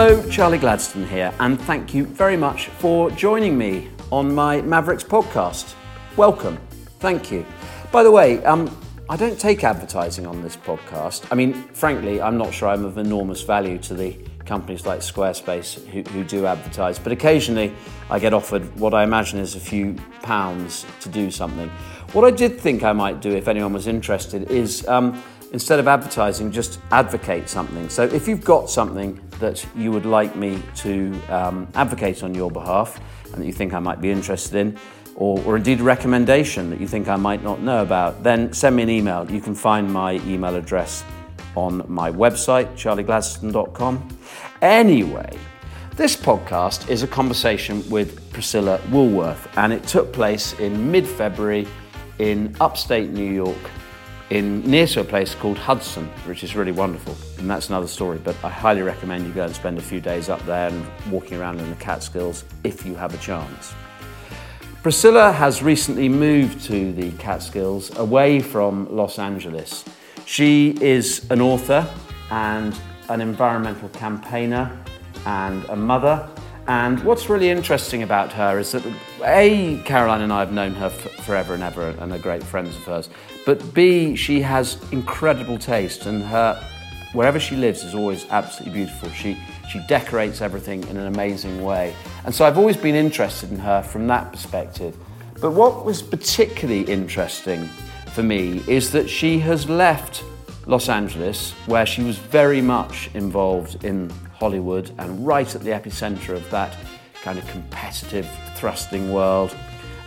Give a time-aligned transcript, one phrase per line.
[0.00, 5.02] Hello, Charlie Gladstone here, and thank you very much for joining me on my Mavericks
[5.02, 5.74] podcast.
[6.16, 6.56] Welcome.
[7.00, 7.44] Thank you.
[7.90, 8.70] By the way, um,
[9.10, 11.26] I don't take advertising on this podcast.
[11.32, 15.84] I mean, frankly, I'm not sure I'm of enormous value to the companies like Squarespace
[15.88, 17.74] who, who, do advertise, but occasionally
[18.08, 21.70] I get offered what I imagine is a few pounds to do something.
[22.12, 25.20] What I did think I might do, if anyone was interested, is um,
[25.52, 27.88] instead of advertising, just advocate something.
[27.88, 32.50] So if you've got something that you would like me to um, advocate on your
[32.50, 33.00] behalf
[33.32, 34.78] and that you think I might be interested in,
[35.14, 38.76] or, or indeed a recommendation that you think I might not know about, then send
[38.76, 39.30] me an email.
[39.30, 41.04] You can find my email address
[41.54, 44.18] on my website, charliegladstone.com.
[44.62, 45.38] Anyway,
[45.96, 51.66] this podcast is a conversation with Priscilla Woolworth, and it took place in mid February
[52.18, 53.58] in upstate New York,
[54.30, 57.16] in near to a place called Hudson, which is really wonderful.
[57.38, 60.28] And that's another story, but I highly recommend you go and spend a few days
[60.28, 63.74] up there and walking around in the Catskills if you have a chance.
[64.82, 69.84] Priscilla has recently moved to the Catskills away from Los Angeles.
[70.24, 71.88] She is an author
[72.30, 74.78] and an environmental campaigner
[75.26, 76.28] and a mother.
[76.68, 78.84] And what's really interesting about her is that
[79.24, 82.76] A, Caroline and I have known her f- forever and ever and are great friends
[82.76, 83.08] of hers.
[83.46, 86.62] But B, she has incredible taste and her
[87.14, 89.08] wherever she lives is always absolutely beautiful.
[89.10, 89.38] She
[89.70, 91.94] she decorates everything in an amazing way.
[92.26, 94.94] And so I've always been interested in her from that perspective.
[95.40, 97.66] But what was particularly interesting
[98.12, 100.22] for me is that she has left
[100.66, 106.30] Los Angeles, where she was very much involved in Hollywood and right at the epicenter
[106.30, 106.76] of that
[107.22, 109.54] kind of competitive, thrusting world,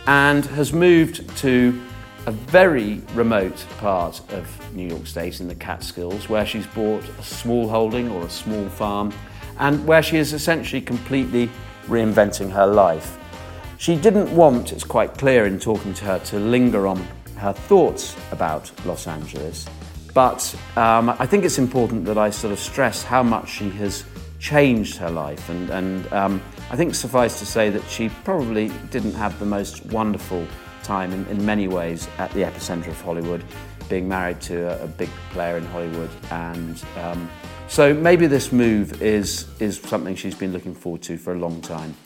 [0.06, 1.80] and has moved to
[2.26, 7.22] a very remote part of New York State in the Catskills, where she's bought a
[7.22, 9.12] small holding or a small farm
[9.58, 11.50] and where she is essentially completely
[11.86, 13.18] reinventing her life.
[13.78, 17.04] She didn't want, it's quite clear in talking to her, to linger on
[17.36, 19.66] her thoughts about Los Angeles,
[20.14, 24.04] but um, I think it's important that I sort of stress how much she has
[24.42, 29.14] changed her life, and, and um, I think suffice to say that she probably didn't
[29.14, 30.44] have the most wonderful
[30.82, 33.44] time in, in many ways at the epicenter of Hollywood,
[33.88, 37.30] being married to a, a big player in Hollywood and um,
[37.72, 41.62] so maybe this move is, is something she's been looking forward to for a long
[41.62, 41.96] time.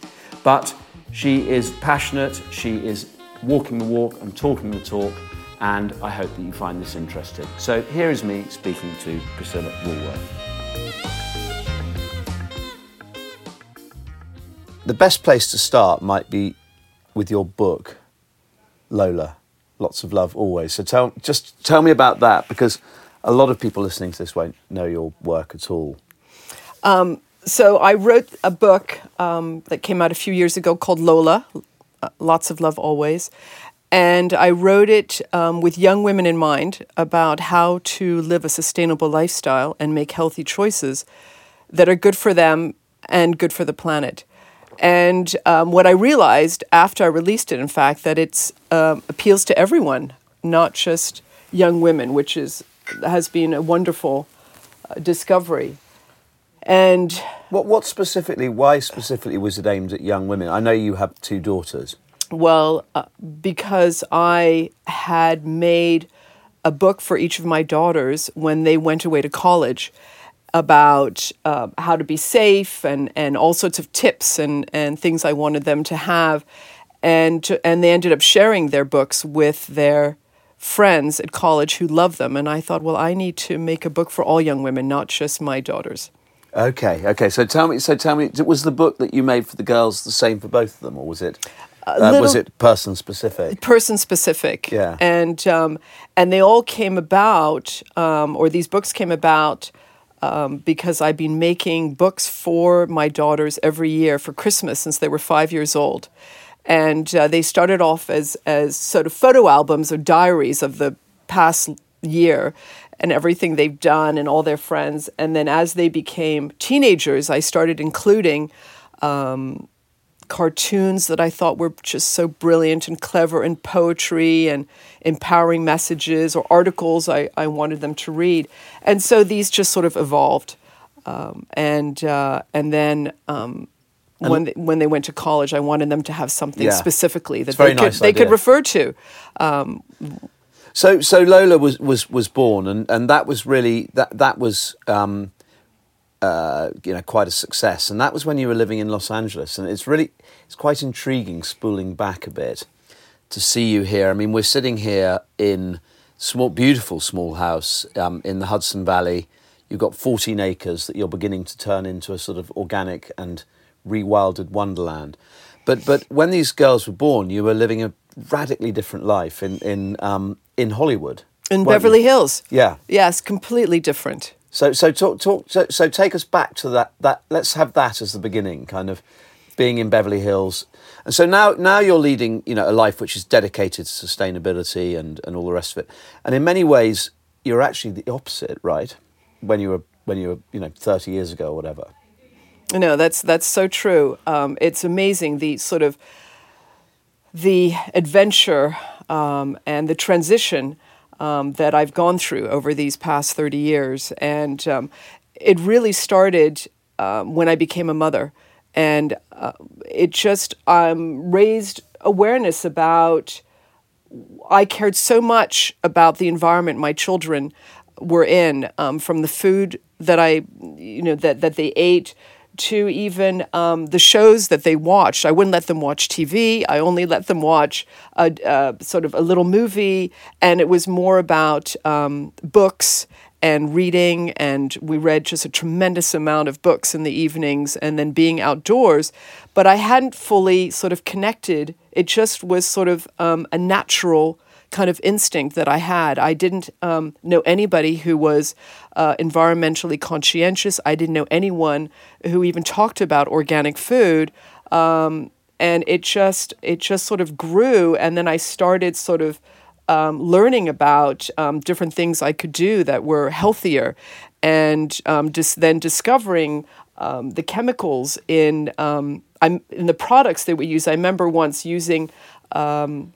[0.44, 0.72] But
[1.10, 5.12] she is passionate, she is walking the walk and talking the talk,
[5.60, 7.48] and I hope that you find this interesting.
[7.58, 10.55] So here is me speaking to Priscilla Woolworth.
[14.86, 16.54] The best place to start might be
[17.12, 17.96] with your book,
[18.88, 19.36] Lola.
[19.80, 20.74] Lots of love always.
[20.74, 22.80] So tell, just tell me about that because
[23.24, 25.96] a lot of people listening to this won't know your work at all.
[26.84, 31.00] Um, so I wrote a book um, that came out a few years ago called
[31.00, 31.46] Lola,
[32.00, 33.28] uh, Lots of Love Always.
[33.90, 38.48] And I wrote it um, with young women in mind about how to live a
[38.48, 41.04] sustainable lifestyle and make healthy choices
[41.68, 42.74] that are good for them
[43.08, 44.22] and good for the planet.
[44.78, 49.44] And um, what I realized after I released it, in fact, that it um, appeals
[49.46, 51.22] to everyone, not just
[51.52, 52.64] young women, which is
[53.04, 54.28] has been a wonderful
[54.88, 55.76] uh, discovery.
[56.62, 57.12] And
[57.50, 60.48] what, what specifically, why specifically was it aimed at young women?
[60.48, 61.96] I know you have two daughters.
[62.30, 63.04] Well, uh,
[63.40, 66.08] because I had made
[66.64, 69.92] a book for each of my daughters when they went away to college
[70.54, 75.24] about uh, how to be safe and, and all sorts of tips and, and things
[75.24, 76.44] I wanted them to have.
[77.02, 80.16] And, to, and they ended up sharing their books with their
[80.56, 82.36] friends at college who love them.
[82.36, 85.08] And I thought, well, I need to make a book for all young women, not
[85.08, 86.10] just my daughters.
[86.54, 87.28] Okay, okay.
[87.28, 90.04] So tell me, so tell me, was the book that you made for the girls
[90.04, 91.46] the same for both of them, or was it?
[91.86, 93.60] Uh, was it person specific?
[93.60, 94.72] Person specific.
[94.72, 94.96] Yeah.
[94.98, 95.78] And um,
[96.16, 99.70] and they all came about, um, or these books came about.
[100.22, 105.08] Um, because I've been making books for my daughters every year for Christmas since they
[105.08, 106.08] were five years old
[106.66, 110.96] and uh, they started off as as sort of photo albums or diaries of the
[111.28, 111.70] past
[112.02, 112.54] year
[112.98, 115.08] and everything they've done and all their friends.
[115.18, 118.50] And then as they became teenagers, I started including
[119.02, 119.68] um,
[120.28, 124.66] cartoons that I thought were just so brilliant and clever, and poetry and
[125.00, 128.48] empowering messages or articles I, I wanted them to read.
[128.82, 130.56] And so these just sort of evolved.
[131.04, 133.68] Um, and uh, and then um,
[134.20, 136.70] and when they, when they went to college, I wanted them to have something yeah.
[136.70, 138.94] specifically that they could nice they could refer to.
[139.38, 139.82] Um,
[140.72, 144.74] so so Lola was was was born, and and that was really that that was.
[144.86, 145.32] Um,
[146.22, 149.10] uh, you know, quite a success, and that was when you were living in Los
[149.10, 149.58] Angeles.
[149.58, 150.10] And it's really,
[150.44, 152.66] it's quite intriguing, spooling back a bit,
[153.30, 154.10] to see you here.
[154.10, 155.80] I mean, we're sitting here in
[156.18, 159.28] small, beautiful small house um, in the Hudson Valley.
[159.68, 163.44] You've got 14 acres that you're beginning to turn into a sort of organic and
[163.86, 165.16] rewilded wonderland.
[165.64, 167.92] But but when these girls were born, you were living a
[168.30, 171.24] radically different life in in um, in Hollywood.
[171.50, 172.08] In Beverly you?
[172.08, 172.42] Hills.
[172.50, 172.76] Yeah.
[172.88, 174.34] Yes, completely different.
[174.50, 178.00] So so talk talk so, so take us back to that that let's have that
[178.00, 179.02] as the beginning, kind of
[179.56, 180.66] being in Beverly Hills.
[181.04, 184.96] And so now now you're leading, you know, a life which is dedicated to sustainability
[184.96, 185.90] and, and all the rest of it.
[186.24, 187.10] And in many ways
[187.44, 188.96] you're actually the opposite, right?
[189.40, 191.84] When you were when you were, you know, 30 years ago or whatever.
[192.72, 194.18] No, that's that's so true.
[194.26, 195.96] Um, it's amazing the sort of
[197.32, 198.76] the adventure
[199.08, 200.76] um, and the transition
[201.20, 204.90] um, that I've gone through over these past thirty years, and um,
[205.34, 206.66] it really started
[206.98, 208.32] um, when I became a mother,
[208.74, 209.52] and uh,
[209.88, 213.42] it just um, raised awareness about.
[214.50, 217.52] I cared so much about the environment my children
[218.00, 220.42] were in, um, from the food that I,
[220.76, 222.14] you know, that that they ate
[222.58, 225.24] to even um, the shows that they watched.
[225.24, 226.64] I wouldn't let them watch TV.
[226.68, 231.18] I only let them watch a, sort of a little movie, and it was more
[231.18, 233.06] about um, books
[233.42, 234.30] and reading.
[234.32, 238.40] And we read just a tremendous amount of books in the evenings, and then being
[238.40, 239.12] outdoors.
[239.54, 241.74] But I hadn't fully sort of connected.
[241.92, 244.38] It just was sort of um, a natural
[244.76, 246.18] kind of instinct that I had.
[246.18, 248.54] I didn't um, know anybody who was
[248.94, 250.78] uh, environmentally conscientious.
[250.84, 251.88] I didn't know anyone
[252.26, 254.32] who even talked about organic food.
[254.70, 259.40] Um, and it just it just sort of grew, and then I started sort of
[259.88, 263.96] um, learning about um, different things I could do that were healthier,
[264.42, 266.66] and um, just then discovering
[266.98, 270.86] um, the chemicals in um, I'm in the products that we use.
[270.86, 272.10] I remember once using
[272.52, 273.14] um,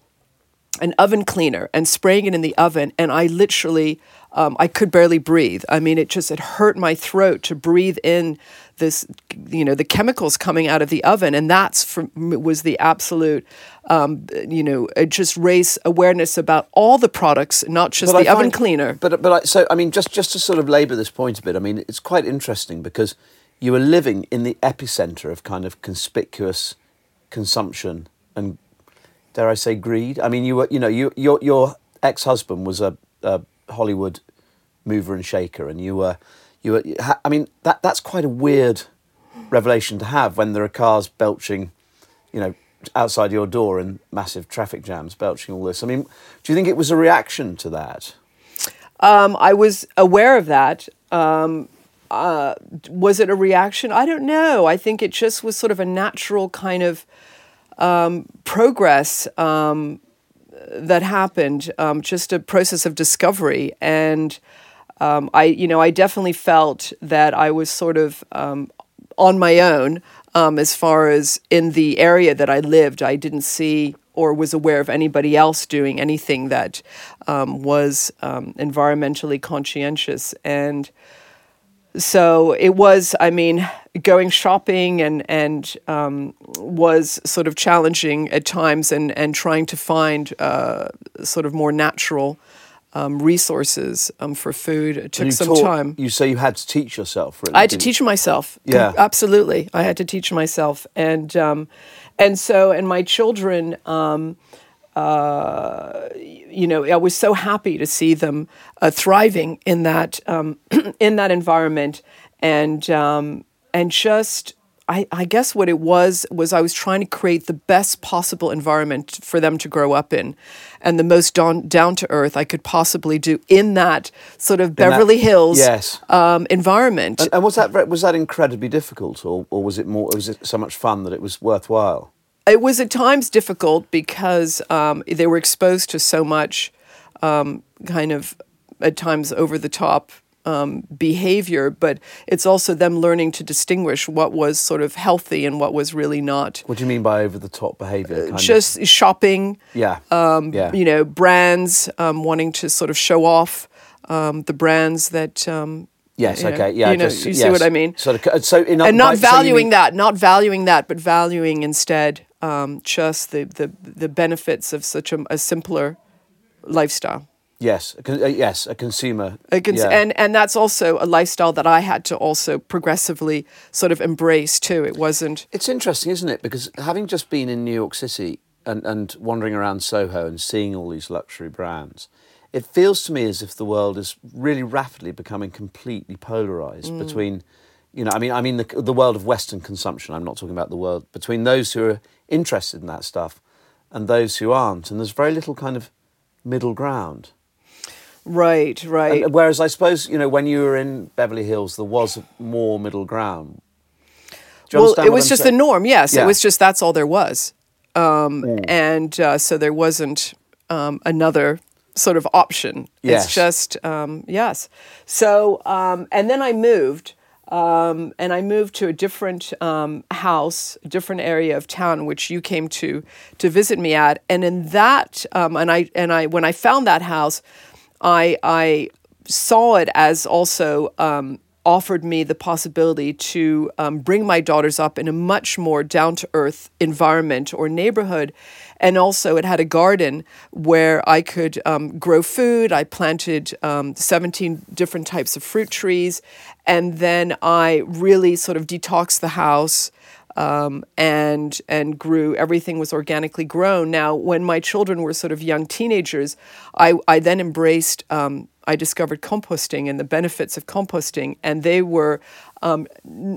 [0.80, 4.00] an oven cleaner and spraying it in the oven, and I literally
[4.32, 5.64] um, I could barely breathe.
[5.68, 8.38] I mean, it just it hurt my throat to breathe in
[8.76, 9.04] this,
[9.48, 13.44] you know, the chemicals coming out of the oven, and that's for was the absolute,
[13.86, 18.28] um, you know, it just raise awareness about all the products, not just But the
[18.28, 18.94] I oven find- cleaner.
[18.94, 21.42] But but I, so I mean, just just to sort of labour this point a
[21.42, 21.56] bit.
[21.56, 23.16] I mean, it's quite interesting because
[23.58, 26.76] you were living in the epicenter of kind of conspicuous
[27.30, 28.56] consumption and
[29.32, 30.18] dare I say greed.
[30.18, 34.20] I mean, you were you know you your your ex husband was a, a Hollywood
[34.84, 36.18] mover and shaker, and you were
[36.62, 36.82] you were.
[37.24, 38.82] I mean, that that's quite a weird
[39.50, 41.72] revelation to have when there are cars belching,
[42.32, 42.54] you know.
[42.96, 45.82] Outside your door and massive traffic jams, belching all this.
[45.82, 46.06] I mean,
[46.42, 48.14] do you think it was a reaction to that?
[49.00, 50.88] Um, I was aware of that.
[51.12, 51.68] Um,
[52.10, 52.54] uh,
[52.88, 53.92] was it a reaction?
[53.92, 54.66] I don't know.
[54.66, 57.06] I think it just was sort of a natural kind of
[57.80, 60.00] um, progress um,
[60.72, 63.72] that happened, um, just a process of discovery.
[63.80, 64.38] And
[65.00, 68.70] um, I, you know, I definitely felt that I was sort of um,
[69.16, 70.02] on my own
[70.34, 73.02] as far as in the area that I lived.
[73.02, 76.82] I didn't see or was aware of anybody else doing anything that
[77.26, 80.34] um, was um, environmentally conscientious.
[80.44, 80.90] And
[81.96, 83.68] so it was, I mean,
[84.02, 89.76] going shopping and, and um, was sort of challenging at times and, and trying to
[89.76, 90.88] find uh,
[91.22, 92.38] sort of more natural
[92.92, 94.96] um, resources um, for food.
[94.96, 95.94] It took some taught- time.
[95.98, 97.42] You say you had to teach yourself.
[97.42, 98.58] Really, I had to teach myself.
[98.64, 98.92] Yeah.
[98.96, 99.68] absolutely.
[99.72, 101.68] I had to teach myself, and um,
[102.18, 103.76] and so and my children.
[103.86, 104.36] Um,
[104.96, 108.48] uh, you know, I was so happy to see them
[108.82, 110.58] uh, thriving in that um,
[111.00, 112.02] in that environment,
[112.40, 114.54] and um, and just.
[114.88, 118.50] I, I guess what it was was I was trying to create the best possible
[118.50, 120.34] environment for them to grow up in,
[120.80, 124.74] and the most down down to earth I could possibly do in that sort of
[124.74, 126.00] that- Beverly Hills yes.
[126.08, 127.20] um, environment.
[127.20, 130.10] And, and was that was that incredibly difficult, or, or was it more?
[130.12, 132.12] Was it so much fun that it was worthwhile?
[132.48, 136.72] It was at times difficult because um, they were exposed to so much
[137.22, 138.36] um, kind of
[138.80, 140.10] at times over the top
[140.44, 145.60] um, behavior, but it's also them learning to distinguish what was sort of healthy and
[145.60, 146.62] what was really not.
[146.66, 148.16] What do you mean by over the top behaviour?
[148.24, 150.72] Kind of- Just shopping, yeah, um, yeah.
[150.72, 153.68] you know, brands um, wanting to sort of show off
[154.08, 155.46] um, the brands that.
[155.46, 156.90] Um, yes, you know, okay, yeah.
[156.90, 157.96] you know, just- you see what I mean?
[157.96, 160.98] Sort of, so in and not by- so valuing mean- that, not valuing that, but
[160.98, 165.98] valuing instead um, just the, the the benefits of such a, a simpler
[166.62, 167.28] lifestyle.
[167.62, 169.36] Yes, a uh, yes, a consumer.
[169.52, 169.90] A cons- yeah.
[169.90, 174.58] and and that's also a lifestyle that I had to also progressively sort of embrace
[174.58, 174.82] too.
[174.82, 176.40] It wasn't It's interesting, isn't it?
[176.40, 180.74] Because having just been in New York City and, and wandering around Soho and seeing
[180.74, 182.08] all these luxury brands,
[182.50, 187.42] it feels to me as if the world is really rapidly becoming completely polarized between,
[187.92, 190.14] you know, I mean, I mean the, the world of Western consumption.
[190.14, 193.42] I'm not talking about the world between those who are interested in that stuff
[193.90, 194.90] and those who aren't.
[194.90, 195.90] And there's very little kind of
[196.42, 197.32] middle ground.
[198.24, 199.24] Right, right.
[199.24, 202.78] And whereas I suppose, you know, when you were in Beverly Hills, there was more
[202.78, 203.60] middle ground.
[204.72, 205.54] Well, it was I'm just saying?
[205.54, 205.84] the norm.
[205.84, 206.22] Yes, Yeah.
[206.22, 207.54] it was just that's all there was,
[207.96, 210.32] um, and uh, so there wasn't
[210.68, 211.58] um, another
[211.96, 212.86] sort of option.
[213.02, 213.24] Yes.
[213.24, 214.68] It's just um, yes.
[215.06, 217.14] So um, and then I moved.
[217.52, 222.30] Um, and I moved to a different um, house, a different area of town, which
[222.30, 223.02] you came to
[223.38, 224.22] to visit me at.
[224.28, 227.42] And in that, um, and I and I when I found that house,
[228.00, 228.90] I I
[229.26, 234.98] saw it as also um, offered me the possibility to um, bring my daughters up
[234.98, 238.32] in a much more down to earth environment or neighborhood.
[238.78, 242.72] And also, it had a garden where I could um, grow food.
[242.72, 246.22] I planted um, 17 different types of fruit trees.
[246.66, 249.90] And then I really sort of detoxed the house
[250.36, 252.34] um, and and grew.
[252.36, 253.90] Everything was organically grown.
[253.90, 256.36] Now, when my children were sort of young teenagers,
[256.76, 258.04] I I then embraced.
[258.10, 262.20] Um, I discovered composting and the benefits of composting, and they were,
[262.62, 262.86] um,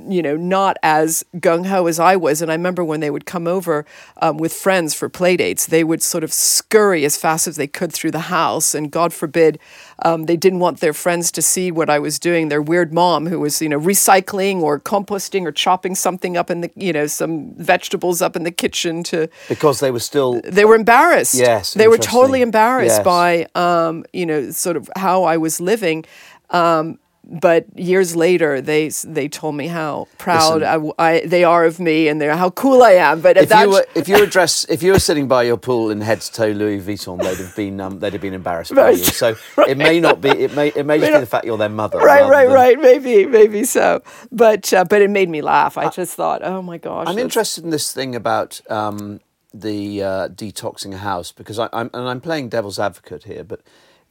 [0.09, 2.41] you know, not as gung ho as I was.
[2.41, 3.85] And I remember when they would come over
[4.21, 7.67] um, with friends for play dates, they would sort of scurry as fast as they
[7.67, 9.59] could through the house, and God forbid,
[10.03, 12.49] um, they didn't want their friends to see what I was doing.
[12.49, 16.61] Their weird mom, who was, you know, recycling or composting or chopping something up in
[16.61, 20.65] the, you know, some vegetables up in the kitchen to Because they were still they
[20.65, 21.35] were embarrassed.
[21.35, 23.03] Yes, they were totally embarrassed Yes.
[23.05, 26.05] by um, you know sort of how I was living.
[26.49, 31.79] Um, but years later, they they told me how proud I, I- they are of
[31.79, 33.21] me and they're how cool I am.
[33.21, 35.89] But if you were if you were dressed if you were sitting by your pool
[35.89, 38.89] in head to toe Louis Vuitton, they'd have been um, they'd have been embarrassed by
[38.91, 38.97] you.
[39.03, 39.35] So
[39.67, 41.97] it may not be it may it may just be the fact you're their mother.
[41.99, 44.01] right, right, than- right, maybe, maybe so.
[44.31, 45.77] But uh, but it made me laugh.
[45.77, 49.21] I just thought, oh my gosh, I'm that's- interested in this thing about um,
[49.53, 53.61] the uh, detoxing a house because I, I'm and I'm playing devil's advocate here, but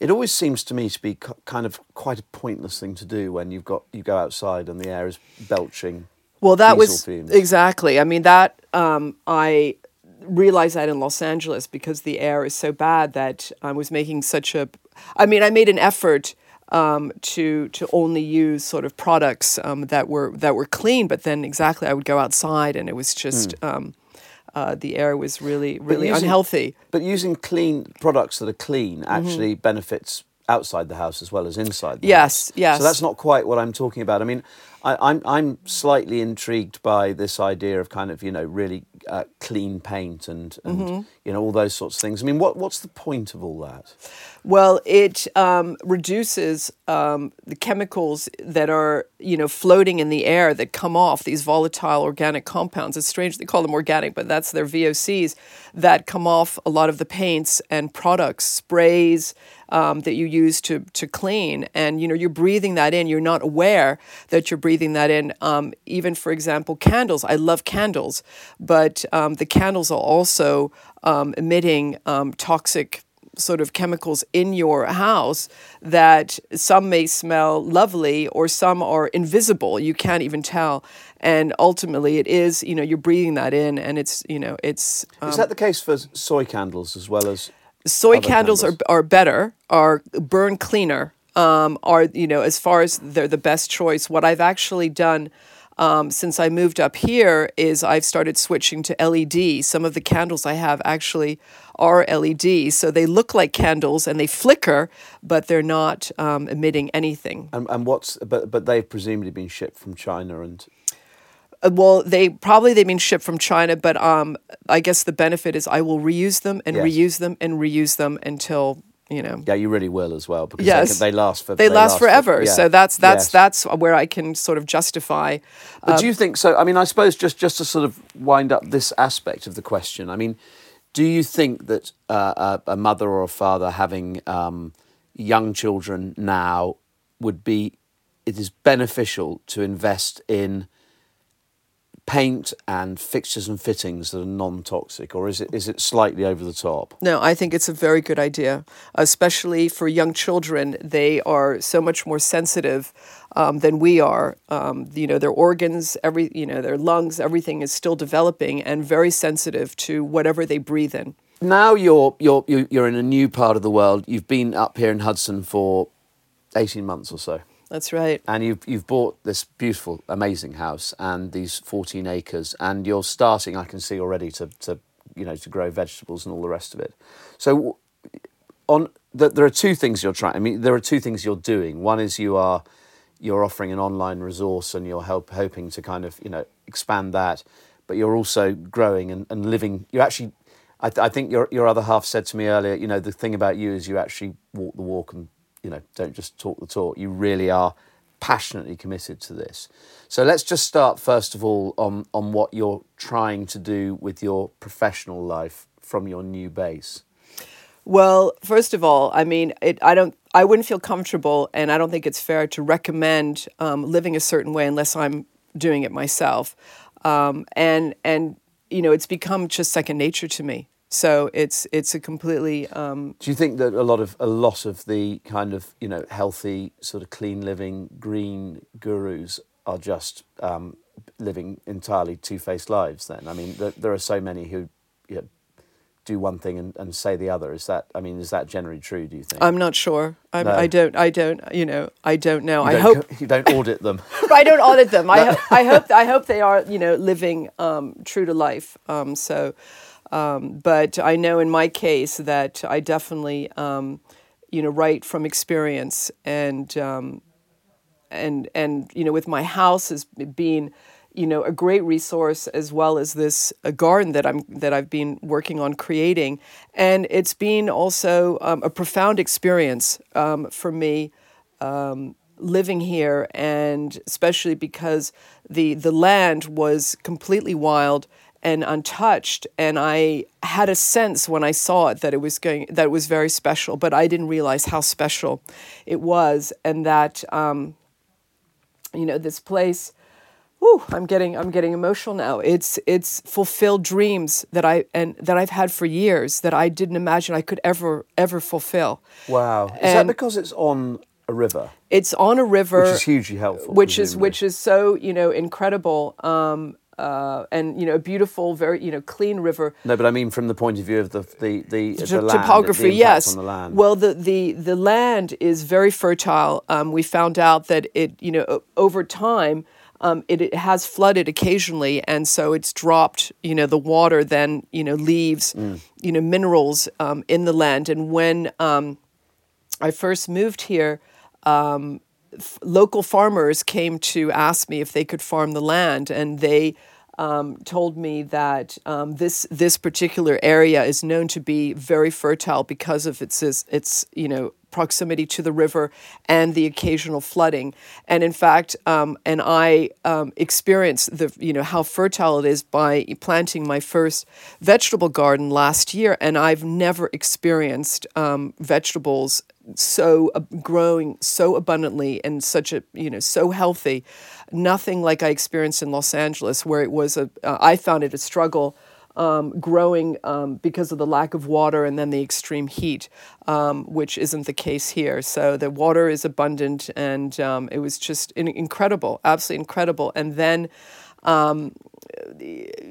[0.03, 3.33] it always seems to me to be kind of quite a pointless thing to do
[3.33, 6.09] when you've got you go outside and the air is belching.
[6.41, 7.31] Well, that was fumes.
[7.31, 8.01] exactly.
[8.01, 9.77] I mean, that um, I
[10.23, 14.23] realized that in Los Angeles because the air is so bad that I was making
[14.23, 14.69] such a.
[15.17, 16.35] I mean, I made an effort
[16.71, 21.23] um, to to only use sort of products um, that were that were clean, but
[21.23, 23.55] then exactly I would go outside and it was just.
[23.63, 23.95] Um,
[24.55, 25.87] uh, the air was really, Hmm.
[25.87, 26.75] But really using- unhealthy.
[26.91, 29.11] But using clean products that are clean Mm-hmm.
[29.29, 32.01] actually benefits outside the house as well as inside.
[32.03, 32.53] The Yes, house.
[32.57, 32.79] yes.
[32.79, 34.21] So that's not quite what I'm talking about.
[34.21, 34.43] I mean,
[34.85, 39.25] I, I'm I'm slightly intrigued by this idea of kind of you know really uh,
[39.41, 41.01] clean paint and and Mm-hmm.
[41.25, 42.23] you know all those sorts of things.
[42.23, 43.95] I mean, what what's the point of all that?
[44.45, 50.53] Well, it um, reduces um, the chemicals that are, you know, floating in the air
[50.53, 52.97] that come off these volatile organic compounds.
[52.97, 55.37] It's strange they call them organic, but that's their VOCs
[55.75, 59.33] that come off a lot of the paints and products, sprays
[59.69, 61.69] um, that you use to to clean.
[61.73, 63.07] And you know, you're breathing that in.
[63.07, 63.99] You're not aware
[64.31, 65.33] that you're breathing that in.
[65.41, 67.25] Um, even, for example, candles.
[67.25, 68.23] I love candles,
[68.59, 73.05] but um, the candles are also um, emitting um, toxic
[73.39, 75.49] sort of chemicals in your house
[75.81, 80.85] that some may smell lovely or some are invisible you can't even tell
[81.21, 85.07] and ultimately it is you know you're breathing that in and it's you know it's
[85.23, 87.51] um, Is that the case for soy candles as well as?
[87.87, 88.83] soy candles, candles?
[88.91, 93.39] are are better are burn cleaner um, are you know as far as they're the
[93.39, 95.31] best choice what i've actually done
[95.79, 99.65] um, since I moved up here is I've started switching to LED.
[99.65, 101.41] Some of the candles I have actually
[101.77, 104.91] are LED, so they look like candles and they flicker,
[105.23, 107.49] but they're not um, emitting anything.
[107.53, 110.65] And, and what's but but they've presumably been shipped from China and
[111.63, 114.37] Uh, well, they probably they've been shipped from China, but um,
[114.69, 116.85] I guess the benefit is I will reuse them and Yes.
[116.85, 120.67] reuse them and reuse them until you know yeah, you really will as well because
[120.67, 122.43] yes, they, can, they last for they, last, forever.
[122.43, 122.53] yeah.
[122.53, 123.33] So that's that's Yes.
[123.33, 125.39] that's where I can sort of justify.
[125.85, 126.57] But do you think so?
[126.57, 129.63] I mean, I suppose just just to sort of wind up this aspect of the
[129.63, 130.09] question.
[130.11, 130.37] I mean,
[130.93, 134.73] do you think that uh, a, a mother or a father having um,
[135.15, 136.77] young children now
[137.21, 137.79] would be
[138.27, 140.67] it is beneficial to invest in
[142.05, 146.45] paint and fixtures and fittings that are non-toxic, or is it is it slightly over
[146.45, 146.95] the top?
[147.01, 150.77] No, I think it's a very good idea, especially for young children.
[150.81, 152.93] They are so much more sensitive
[153.37, 154.37] um, than we are.
[154.49, 158.85] Um, you know, their organs, every you know, their lungs, everything is still developing and
[158.85, 161.15] very sensitive to whatever they breathe in.
[161.41, 164.05] Now you're you're you're you're in a new part of the world.
[164.09, 165.89] You've been up here in Hudson for
[166.57, 167.41] eighteen months or so.
[167.73, 168.21] That's right.
[168.29, 173.57] and you've you've bought this beautiful, amazing house and these 14 acres, and you're starting.
[173.57, 174.79] I can see already to to
[175.17, 176.93] you know to grow vegetables and all the rest of it.
[177.39, 177.79] So,
[178.67, 180.37] on the, there are two things you're trying.
[180.37, 181.81] I mean, there are two things you're doing.
[181.81, 182.63] One is you are
[183.19, 187.15] you're offering an online resource and you're help, hoping to kind of you know expand
[187.15, 187.43] that,
[187.87, 189.87] but you're also growing and, and living.
[189.91, 190.33] You actually,
[190.79, 192.75] I, th- I think your your other half said to me earlier.
[192.75, 195.29] You know, the thing about you is you actually walk the walk and
[195.63, 196.99] you know don't just talk the talk.
[196.99, 197.75] You really are
[198.21, 199.69] passionately committed to this.
[200.09, 204.23] So let's just start first of all on on what you're trying to do with
[204.23, 207.03] your professional life from your new base.
[207.85, 211.79] Well, first of all, I mean, it, I don't, I wouldn't feel comfortable, and I
[211.79, 215.27] don't think it's fair to recommend um, living a certain way unless I'm
[215.57, 216.55] doing it myself.
[217.05, 218.37] Um, and and
[218.71, 220.69] you know, it's become just second nature to me.
[220.93, 224.67] So it's it's a completely um, Do you think that a lot of a lot
[224.67, 230.25] of the kind of you know healthy sort of clean living green gurus are just
[230.41, 230.77] um,
[231.19, 233.07] living entirely two faced lives?
[233.07, 234.69] Then I mean, there, there are so many who
[235.09, 235.25] you know,
[236.05, 237.55] do one thing and, and say the other.
[237.55, 239.07] Is that I mean, is that generally true?
[239.07, 239.43] Do you think?
[239.43, 240.19] I'm not sure.
[240.35, 240.53] I'm, No.
[240.53, 240.95] I don't.
[240.95, 241.41] I don't.
[241.55, 241.89] You know.
[242.05, 242.65] I don't know.
[242.65, 243.09] I don't hope.
[243.09, 244.03] co- you don't audit them.
[244.31, 245.09] I don't audit them.
[245.09, 248.77] I, ho- I hope I hope they are you know living um, true to life.
[248.89, 249.55] Um, so,
[250.13, 254.01] um, but I know in my case that I definitely um,
[254.51, 257.23] you know write from experience and um,
[258.11, 260.73] and and you know with my house as being
[261.15, 264.91] you know a great resource as well as this a garden that I'm that I've
[264.91, 266.39] been working on creating.
[266.75, 271.11] And it's been also um, a profound experience um, for me
[271.61, 273.29] um, living here.
[273.35, 275.13] And especially because
[275.49, 278.07] the the land was completely wild
[278.43, 282.67] and untouched and I had a sense when I saw it that it was going
[282.71, 285.41] that it was very special but I didn't realize how special
[285.87, 287.75] it was and that um,
[288.95, 289.93] you know this place
[290.63, 292.39] Whew, I'm getting I'm getting emotional now.
[292.39, 296.95] It's it's fulfilled dreams that I and that I've had for years that I didn't
[296.95, 299.01] imagine I could ever ever fulfill.
[299.27, 299.67] Wow.
[299.75, 303.75] Is that because it's on a river, It's on a river, which is hugely helpful?
[303.75, 308.79] which is which is so you know incredible um, uh, and you know beautiful, very
[308.85, 309.75] you know clean river.
[309.85, 312.41] No, but I mean from the point of view of the the the, the land,
[312.41, 313.29] topography, the yes.
[313.29, 313.75] on the land.
[313.77, 316.65] Well, the, the the land is very fertile.
[316.69, 319.65] Um, we found out that it, you know, over time,
[320.01, 323.33] um, it, it has flooded occasionally, and so it's dropped.
[323.43, 325.81] You know, the water then you know leaves, Mm.
[326.03, 327.89] you know, minerals um, in the land.
[327.89, 328.97] And when um,
[329.81, 331.01] I first moved here,
[331.43, 332.01] um,
[332.33, 336.75] f- local farmers came to ask me if they could farm the land, and they
[337.19, 342.65] um, told me that um, this this particular area is known to be very fertile
[342.65, 345.93] because of its its, its you know proximity to the river
[346.27, 347.75] and the occasional flooding.
[348.09, 352.63] And in fact, um, and I um, experienced the you know how fertile it is
[352.63, 354.27] by planting my first
[354.61, 359.43] vegetable garden last year, and I've never experienced um, vegetables
[359.77, 364.05] so uh, growing so abundantly and such a you know so healthy.
[364.51, 368.15] Nothing like I experienced in Los Angeles, where it was a uh, I found it
[368.15, 368.77] a struggle
[369.17, 373.09] um, growing um, because of the lack of water and then the extreme heat,
[373.47, 375.23] um, which isn't the case here.
[375.23, 380.13] So the water is abundant, and um, it was just in- incredible, absolutely incredible.
[380.15, 380.69] And then
[381.23, 381.75] um,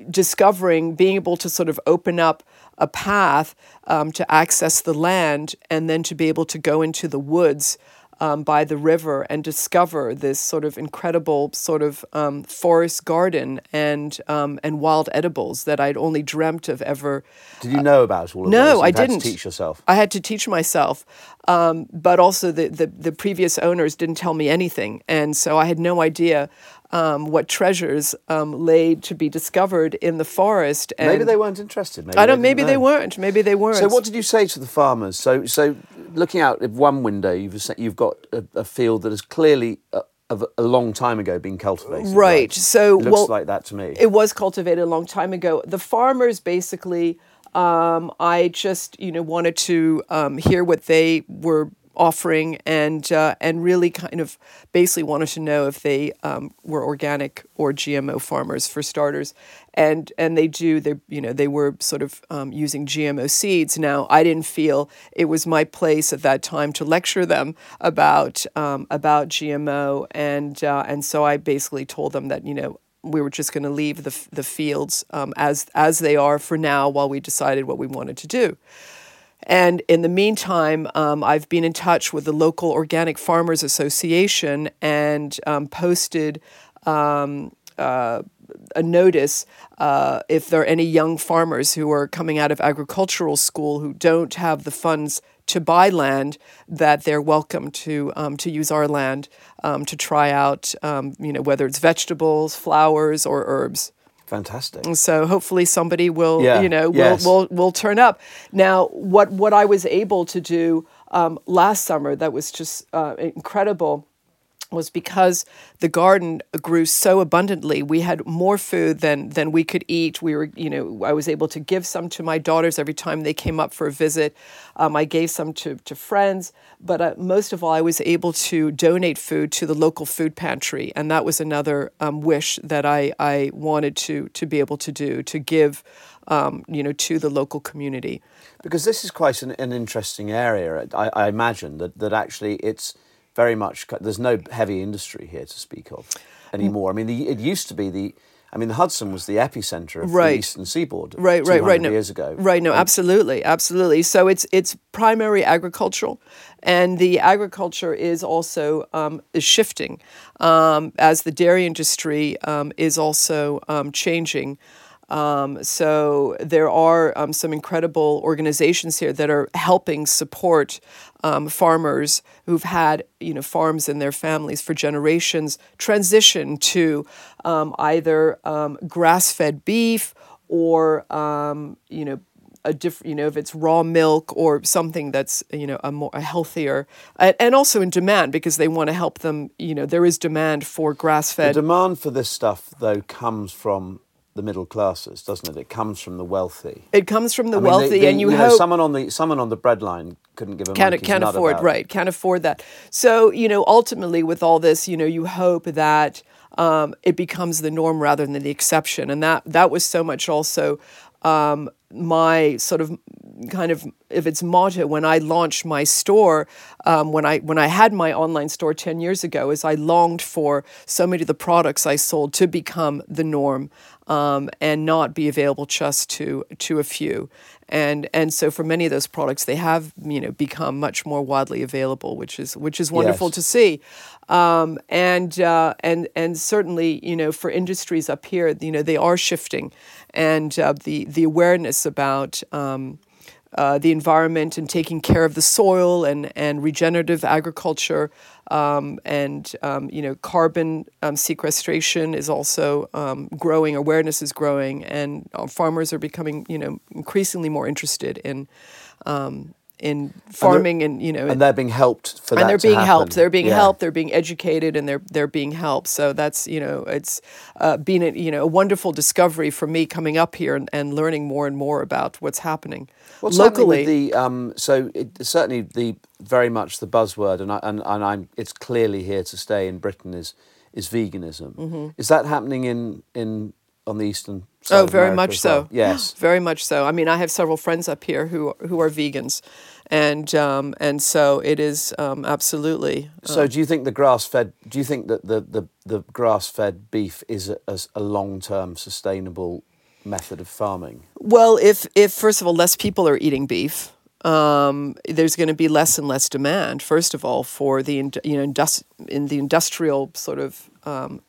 [0.09, 2.43] discovering, being able to sort of open up
[2.77, 3.55] a path
[3.87, 7.77] um, to access the land, and then to be able to go into the woods.
[8.21, 13.59] Um, by the river and discover this sort of incredible sort of um, forest garden
[13.73, 17.23] and um, and wild edibles that I'd only dreamt of ever
[17.61, 19.21] Did you know about all of uh, no, I had didn't.
[19.21, 19.81] teach yourself.
[19.87, 21.03] I had to teach myself,
[21.47, 25.65] um, but also the, the the previous owners didn't tell me anything, and so I
[25.65, 26.47] had no idea
[26.91, 30.93] um, what treasures um, lay to be discovered in the forest.
[30.97, 32.05] And Maybe they weren't interested.
[32.05, 32.37] Maybe I don't.
[32.37, 33.17] didn't Maybe they weren't.
[33.17, 33.77] Maybe they weren't.
[33.77, 35.17] So what did you say to the farmers?
[35.17, 35.75] So so
[36.13, 40.01] looking out of one window, you've you've got a, a field that has clearly uh,
[40.31, 42.15] of a long time ago been cultivated.
[42.15, 42.51] Right.
[42.53, 43.93] So, it looks well, like that to me.
[43.99, 45.61] It was cultivated a long time ago.
[45.67, 47.19] The farmers basically,
[47.53, 51.69] um, I just you know wanted to um, hear what they were
[52.01, 54.37] offering and uh, and really kind of
[54.71, 59.35] basically wanted to know if they um, were organic or GMO farmers for starters,
[59.75, 63.77] and and they do they you know they were sort of um, using GMO seeds.
[63.77, 68.47] Now I didn't feel it was my place at that time to lecture them about
[68.55, 73.21] um, about GMO, and uh, and so I basically told them that you know we
[73.21, 76.89] were just going to leave the the fields um, as as they are for now
[76.89, 78.57] while we decided what we wanted to do.
[79.43, 84.69] And in the meantime, um, I've been in touch with the local Organic Farmers Association
[84.81, 86.41] and um, posted
[86.85, 88.21] um, uh,
[88.75, 89.45] a notice
[89.77, 93.93] uh, if there are any young farmers who are coming out of agricultural school who
[93.93, 98.87] don't have the funds to buy land, that they're welcome to um, to use our
[98.87, 99.27] land
[99.63, 103.91] um, to try out, um, you know, whether it's vegetables, flowers, or herbs.
[104.31, 104.85] Fantastic.
[104.85, 107.25] And so hopefully somebody will, Yeah, you know, will, yes.
[107.25, 108.21] will will turn up.
[108.53, 113.15] Now, what what I was able to do um, last summer that was just uh,
[113.19, 114.07] incredible
[114.71, 115.45] was because
[115.79, 117.83] the garden grew so abundantly.
[117.83, 120.21] We had more food than than we could eat.
[120.21, 123.21] We were, you know, I was able to give some to my daughters every time
[123.21, 124.35] they came up for a visit.
[124.75, 128.33] Um, I gave some to to friends, but uh, most of all, I was able
[128.33, 132.85] to donate food to the local food pantry, and that was another um, wish that
[132.85, 135.83] I I wanted to to be able to do to give,
[136.27, 138.21] um, you know, to the local community.
[138.63, 140.87] Because this is quite an, an interesting area.
[140.93, 142.95] I, I imagine that, that actually it's
[143.41, 146.03] very much, there's no heavy industry here to speak of
[146.53, 146.87] anymore.
[146.91, 148.13] I mean, the, it used to be the,
[148.53, 150.33] I mean, the Hudson was the epicenter of Right.
[150.33, 151.81] the eastern seaboard right, right, 200 right.
[151.81, 152.35] No, years ago.
[152.37, 152.61] Right.
[152.61, 154.01] No, absolutely, absolutely.
[154.03, 156.15] So it's it's primary agricultural,
[156.77, 159.93] and the agriculture is also um, is shifting
[160.39, 164.57] um, as the dairy industry um, is also um, changing.
[165.11, 170.79] Um, so there are um, some incredible organizations here that are helping support
[171.23, 177.05] um, farmers who've had you know farms in their families for generations transition to
[177.43, 180.15] um, either um, grass-fed beef
[180.47, 182.19] or um, you know
[182.63, 186.11] a different you know if it's raw milk or something that's you know a more
[186.13, 190.05] a healthier and, also in demand because they want to help them you know there
[190.05, 193.99] is demand for grass-fed demand for this stuff, though, comes from
[194.33, 195.59] the middle classes, doesn't it?
[195.59, 196.85] It comes from the wealthy.
[196.93, 198.93] it comes from the I mean, wealthy the- the- and you, know, hope someone on
[198.93, 202.63] the someone on the breadline couldn't give a can't can't afford right can't afford that
[202.89, 206.23] so you know ultimately with all this you know you hope that
[206.57, 210.29] um, it becomes the norm rather than the exception and that that was so much
[210.29, 210.79] also
[211.23, 212.97] um, my sort of
[213.49, 216.47] kind of if its motto when I launched my store
[216.85, 220.21] um, when I when I had my online store 10 years ago is I longed
[220.21, 223.69] for so many of the products I sold to become the norm
[224.11, 227.29] um, and not be available just to to a few.
[227.69, 231.21] And and so for many of those products they have you know become much more
[231.31, 233.35] widely available which is which is wonderful Yes.
[233.35, 233.79] to see.
[234.27, 238.97] Um, and uh, and and certainly you know for industries up here you know they
[238.97, 239.71] are shifting.
[240.13, 242.99] And uh, the the awareness about um,
[243.57, 248.11] uh, the environment and taking care of the soil and, and regenerative agriculture.
[248.49, 254.83] Um, and um, you know carbon um, sequestration is also um, growing awareness is growing
[254.83, 258.49] and uh, farmers are becoming you know increasingly more interested in
[259.05, 262.75] um, in farming and, you know and they're being helped for that and they're being
[262.75, 262.87] happen.
[262.87, 263.15] helped.
[263.15, 263.55] They're being Yeah.
[263.63, 263.79] helped.
[263.79, 265.87] They're being educated, and they're they're being helped.
[265.87, 267.21] So that's you know it's
[267.59, 270.93] uh, been a, you know a wonderful discovery for me coming up here and, and
[270.93, 272.87] learning more and more about what's happening
[273.21, 273.77] What's happening locally.
[273.79, 278.03] with the um, so it, certainly the very much the buzzword, and I, and and
[278.03, 280.33] I'm it's clearly here to stay in Britain is
[280.73, 281.53] is veganism.
[281.55, 281.87] Mm-hmm.
[281.97, 283.53] Is that happening in in
[283.87, 284.43] on the eastern?
[284.63, 285.63] Side Oh, very America much well?
[285.63, 285.67] so.
[285.71, 286.13] Yes.
[286.27, 286.85] very much so.
[286.85, 289.41] I mean, I have several friends up here who who are vegans,
[289.91, 293.11] and um, and so it is um, absolutely.
[293.25, 294.53] So do you think the grass fed?
[294.67, 298.77] Do you think that the the, the grass fed beef is a, a, long term
[298.77, 299.63] sustainable
[300.05, 301.03] method of farming?
[301.19, 303.91] Well, if if first of all less people are eating beef,
[304.23, 306.81] um, there's going to be less and less demand.
[306.81, 308.53] First of all, for the you know
[309.09, 311.21] in the industrial sort of um,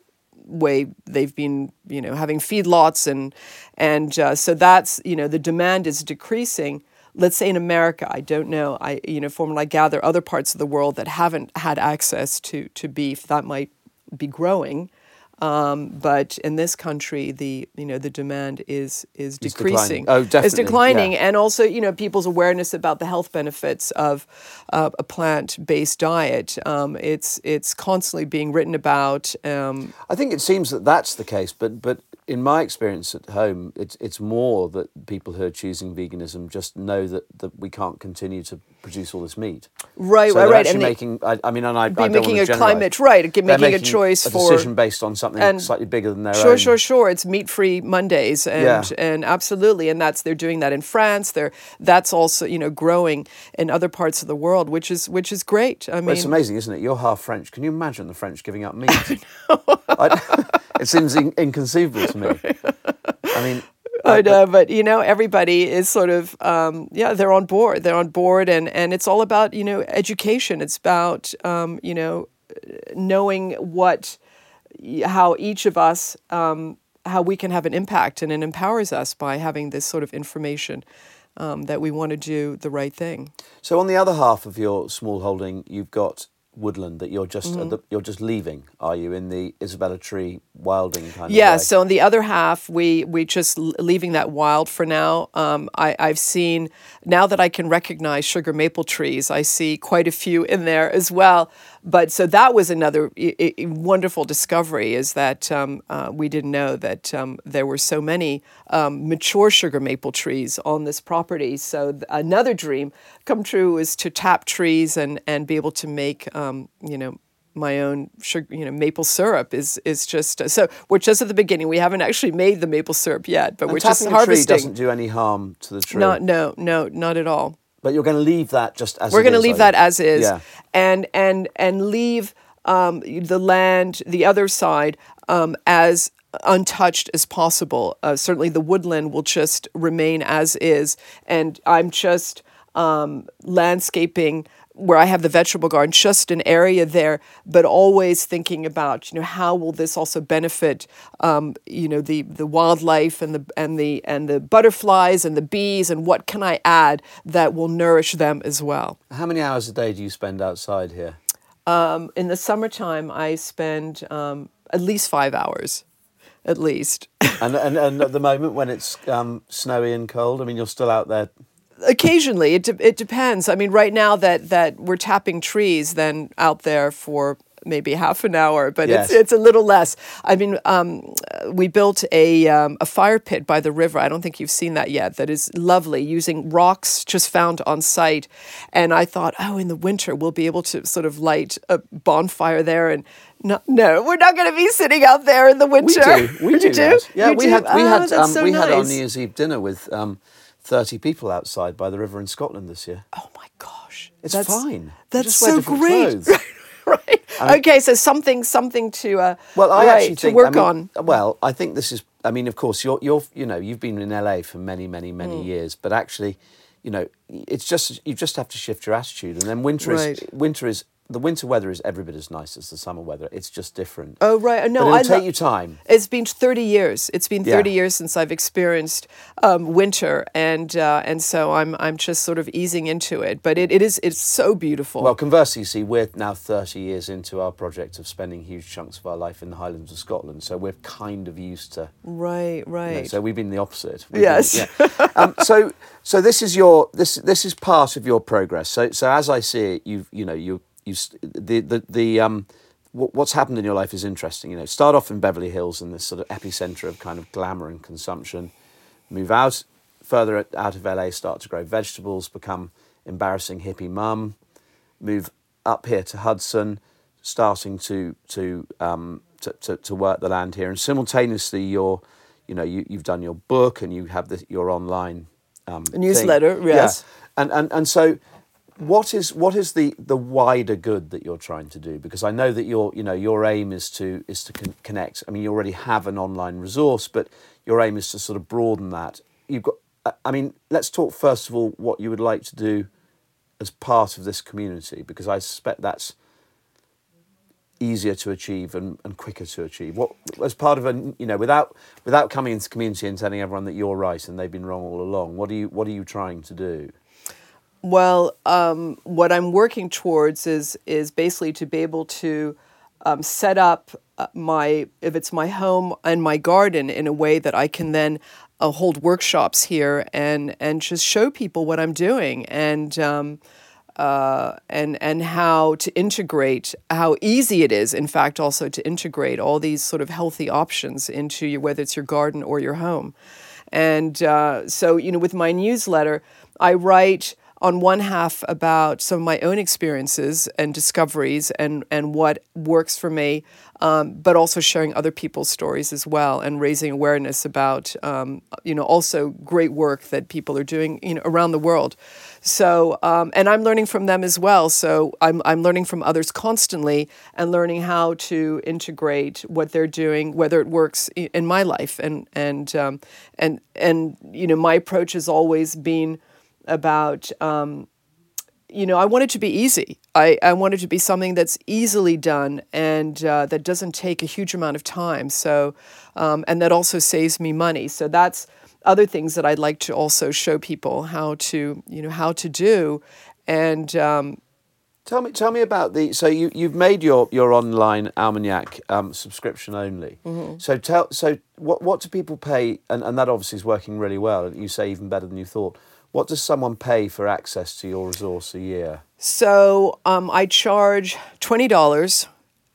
[0.44, 3.34] way they've been you know having feedlots and
[3.76, 6.84] and uh, so that's you know the demand is decreasing.
[7.14, 8.78] Let's say in America, I don't know.
[8.80, 11.78] I you know from what I gather, other parts of the world that haven't had
[11.78, 13.70] access to to beef that might
[14.16, 14.90] be growing.
[15.40, 20.04] Um, but in this country, the you know the demand is is It's declining.
[20.04, 20.04] decreasing.
[20.08, 21.26] Oh, It's declining, yeah.
[21.26, 24.26] and also you know people's awareness about the health benefits of
[24.72, 26.58] uh, a plant-based diet.
[26.64, 29.34] Um, it's it's constantly being written about.
[29.44, 33.30] Um, I think it seems that that's the case, but but in my experience at
[33.30, 37.70] home, it's it's more that people who are choosing veganism just know that, that we
[37.70, 39.68] can't continue to produce all this meat.
[39.96, 40.66] Right, so right, right.
[40.66, 41.18] Actually making.
[41.22, 43.78] I, I mean, and I, I Be don't making a climate- right, They're making a
[43.78, 46.56] choice a for- decision based on something and- slightly bigger than their Sure, own.
[46.56, 46.78] sure, sure.
[46.78, 47.10] sure.
[47.10, 48.82] It's meat free Mondays, and Yeah.
[48.98, 51.32] and absolutely, and that's they're doing that in France.
[51.32, 53.26] They're that's also you know growing
[53.58, 55.88] in other parts of the world, which is which is great.
[55.92, 56.80] I mean, it's amazing, isn't it?
[56.80, 57.52] You're half French.
[57.52, 59.24] Can you imagine the French giving up meat?
[59.88, 60.20] I
[60.80, 62.28] it seems in, inconceivable to me.
[63.24, 63.62] I mean,
[64.12, 67.82] I know, but you know, everybody is sort of um, yeah, they're on board.
[67.82, 70.60] They're on board, and and it's all about you know education.
[70.60, 72.28] It's about um, you know
[72.94, 74.18] knowing what
[75.04, 79.14] how each of us um, how we can have an impact, and it empowers us
[79.14, 80.84] by having this sort of information
[81.36, 83.32] um, that we want to do the right thing.
[83.60, 87.52] So on the other half of your small holding, you've got woodland that you're just
[87.52, 87.60] Mm-hmm.
[87.60, 88.64] uh, the, you're just leaving.
[88.80, 91.56] Are you in the Isabella Tree wilding kind of Yeah.
[91.58, 95.28] So on the other half, we we just leaving that wild for now.
[95.34, 96.68] Um, I, I've seen
[97.04, 99.30] now that I can recognize sugar maple trees.
[99.30, 101.50] I see quite a few in there as well.
[101.84, 106.52] But so that was another i- i- wonderful discovery is that um, uh, we didn't
[106.52, 111.56] know that um, there were so many um, mature sugar maple trees on this property.
[111.56, 112.92] So th- another dream
[113.24, 117.18] come true is to tap trees and and be able to make um, you know
[117.54, 121.34] my own sugar, you know, maple syrup is is just so we're just at the
[121.34, 121.68] beginning.
[121.68, 124.56] We haven't actually made the maple syrup yet, but And we're just a tree harvesting.
[124.56, 126.00] doesn't do any harm to the tree.
[126.00, 127.58] Not no no not at all.
[127.82, 130.22] But you're going to leave that just as We're going to leave that as is,
[130.22, 130.40] Yeah.
[130.72, 134.96] and and and leave um, the land, the other side,
[135.28, 136.12] um, as
[136.44, 137.98] untouched as possible.
[138.02, 142.42] Uh, certainly, the woodland will just remain as is, and I'm just
[142.76, 148.64] um, landscaping where I have the vegetable garden, just an area there, but always thinking
[148.66, 150.86] about, you know, how will this also benefit,
[151.20, 155.42] um, you know, the the wildlife and the and the and the butterflies and the
[155.42, 158.98] bees, and what can I add that will nourish them as well.
[159.10, 161.16] How many hours a day do you spend outside here?
[162.16, 165.84] In the summertime, I spend um, at least five hours,
[166.44, 167.08] at least.
[167.40, 170.66] And, and and at the moment when it's um, snowy and cold, I mean, you're
[170.66, 171.30] still out there.
[171.86, 176.30] Occasionally it, de- it depends i mean right now that that we're tapping trees then
[176.38, 179.04] out there for maybe half an hour but Yes.
[179.10, 181.14] it's it's a little less i mean um,
[181.52, 184.74] we built a um, a fire pit by the river i don't think you've seen
[184.74, 188.26] that yet that is lovely using rocks just found on site
[188.72, 191.78] and i thought oh in the winter we'll be able to sort of light a
[191.92, 193.04] bonfire there and
[193.44, 196.00] no, no we're not going to be sitting out there in the winter.
[196.00, 196.46] We do.
[196.46, 196.72] We do.
[196.74, 197.08] that.
[197.14, 197.50] Yeah, You we do?
[197.50, 198.84] had we Oh, had um, so we had our.
[198.84, 199.92] New Year's Eve dinner with
[200.64, 203.04] um, thirty people outside by the river in Scotland this year.
[203.16, 204.12] Oh my gosh.
[204.22, 204.92] It's that's, fine.
[205.10, 206.26] That's so great.
[206.86, 207.22] right.
[207.58, 210.88] okay, so something something to uh Well, I right, actually to think work I mean,
[210.96, 211.04] on.
[211.06, 212.02] Well, I think this is.
[212.24, 215.12] I mean, of course, you're you're you know you've been in LA for many many
[215.12, 215.44] many Mm.
[215.44, 216.38] years, but actually,
[216.82, 220.20] you know, it's just you just have to shift your attitude, and then winter is
[220.32, 223.28] winter is the winter weather is every bit as nice as the summer weather.
[223.32, 224.16] It's just different.
[224.20, 224.70] Oh right.
[224.70, 225.78] No, it'll I take lo- you time.
[225.86, 227.10] It's been 30 years.
[227.12, 227.74] It's been 30 Yeah.
[227.74, 229.08] years since I've experienced
[229.42, 233.42] um, winter, and uh, and so I'm I'm just sort of easing into it.
[233.42, 235.02] But it, it is it's so beautiful.
[235.02, 238.96] Well, conversely, you see, we're now 30 years into our project of spending huge chunks
[238.98, 242.58] of our life in the Highlands of Scotland, so we're kind of used to right,
[242.58, 243.10] you know, right.
[243.10, 244.06] so we've been the opposite.
[244.10, 244.66] We've Yes.
[244.78, 245.08] Been, yeah.
[245.16, 248.68] um, so so this is your this this is part of your progress.
[248.70, 252.46] So so as I see it, you've you know you you the the the um
[252.92, 254.50] what's happened in your life is interesting.
[254.50, 257.30] You know, start off in Beverly Hills in this sort of epicenter of kind of
[257.32, 258.52] glamour and consumption,
[259.10, 259.64] move out
[260.02, 262.70] further out of LA, start to grow vegetables, become
[263.06, 264.34] embarrassing hippie mum,
[265.00, 265.30] move
[265.64, 266.80] up here to Hudson,
[267.22, 272.00] starting to to um, to, to, to work the land here, and simultaneously you're,
[272.46, 275.26] you know, you, you've done your book and you have the, your online
[275.66, 276.00] um, thing.
[276.00, 277.04] newsletter, yes.
[277.04, 277.42] Yeah.
[277.42, 278.18] And, and and so,
[278.78, 281.98] what is what is the the wider good that you're trying to do?
[281.98, 285.22] Because I know that your you know your aim is to is to con- connect.
[285.26, 287.28] I mean, you already have an online resource, but
[287.66, 289.20] your aim is to sort of broaden that.
[289.48, 289.74] You've got.
[290.24, 292.88] I- mean, let's talk first of all what you would like to do
[293.60, 296.14] as part of this community, because I suspect that's
[297.78, 299.96] easier to achieve and, and quicker to achieve.
[299.96, 303.64] What as part of a you know without without coming into community and telling everyone
[303.66, 305.36] that you're right and they've been wrong all along.
[305.36, 306.90] What are you what are you trying to do?
[307.82, 312.56] Well, um, what I'm working towards is is basically to be able to
[313.04, 317.40] um, set up uh, my if it's my home and my garden in a way
[317.40, 318.20] that I can then
[318.60, 322.98] uh, hold workshops here and and just show people what I'm doing and.
[322.98, 323.40] Um,
[323.96, 329.38] uh, and and how to integrate how easy it is in fact also to integrate
[329.38, 333.14] all these sort of healthy options into your whether it's your garden or your home
[333.70, 336.22] and uh, so you know with my newsletter
[336.58, 342.12] i write on one half about some of my own experiences and discoveries and, and
[342.12, 343.44] what works for me,
[343.80, 348.74] um, but also sharing other people's stories as well and raising awareness about, um, you
[348.74, 351.94] know, also great work that people are doing, you know, around the world.
[352.40, 354.68] So, um, and I'm learning from them as well.
[354.68, 360.32] So I'm, I'm learning from others constantly and learning how to integrate what they're doing,
[360.34, 362.00] whether it works in my life.
[362.00, 363.00] And, and, um,
[363.38, 366.18] and, and, you know, my approach has always been,
[366.66, 367.88] about um,
[368.68, 371.34] you know i want it to be easy I, I want it to be something
[371.34, 375.74] that's easily done and uh, that doesn't take a huge amount of time so
[376.16, 378.46] um, and that also saves me money so that's
[378.84, 382.48] other things that i'd like to also show people how to you know how to
[382.48, 383.02] do
[383.46, 384.38] and um,
[385.04, 386.12] Tell me, tell me about the.
[386.12, 390.18] So you you've made your your online almanac um, subscription only.
[390.24, 390.58] Mm-hmm.
[390.58, 392.78] So tell so what what do people pay?
[392.88, 394.54] And, and that obviously is working really well.
[394.54, 395.76] You say even better than you thought.
[396.12, 399.00] What does someone pay for access to your resource a year?
[399.16, 402.28] So um, I charge twenty dollars,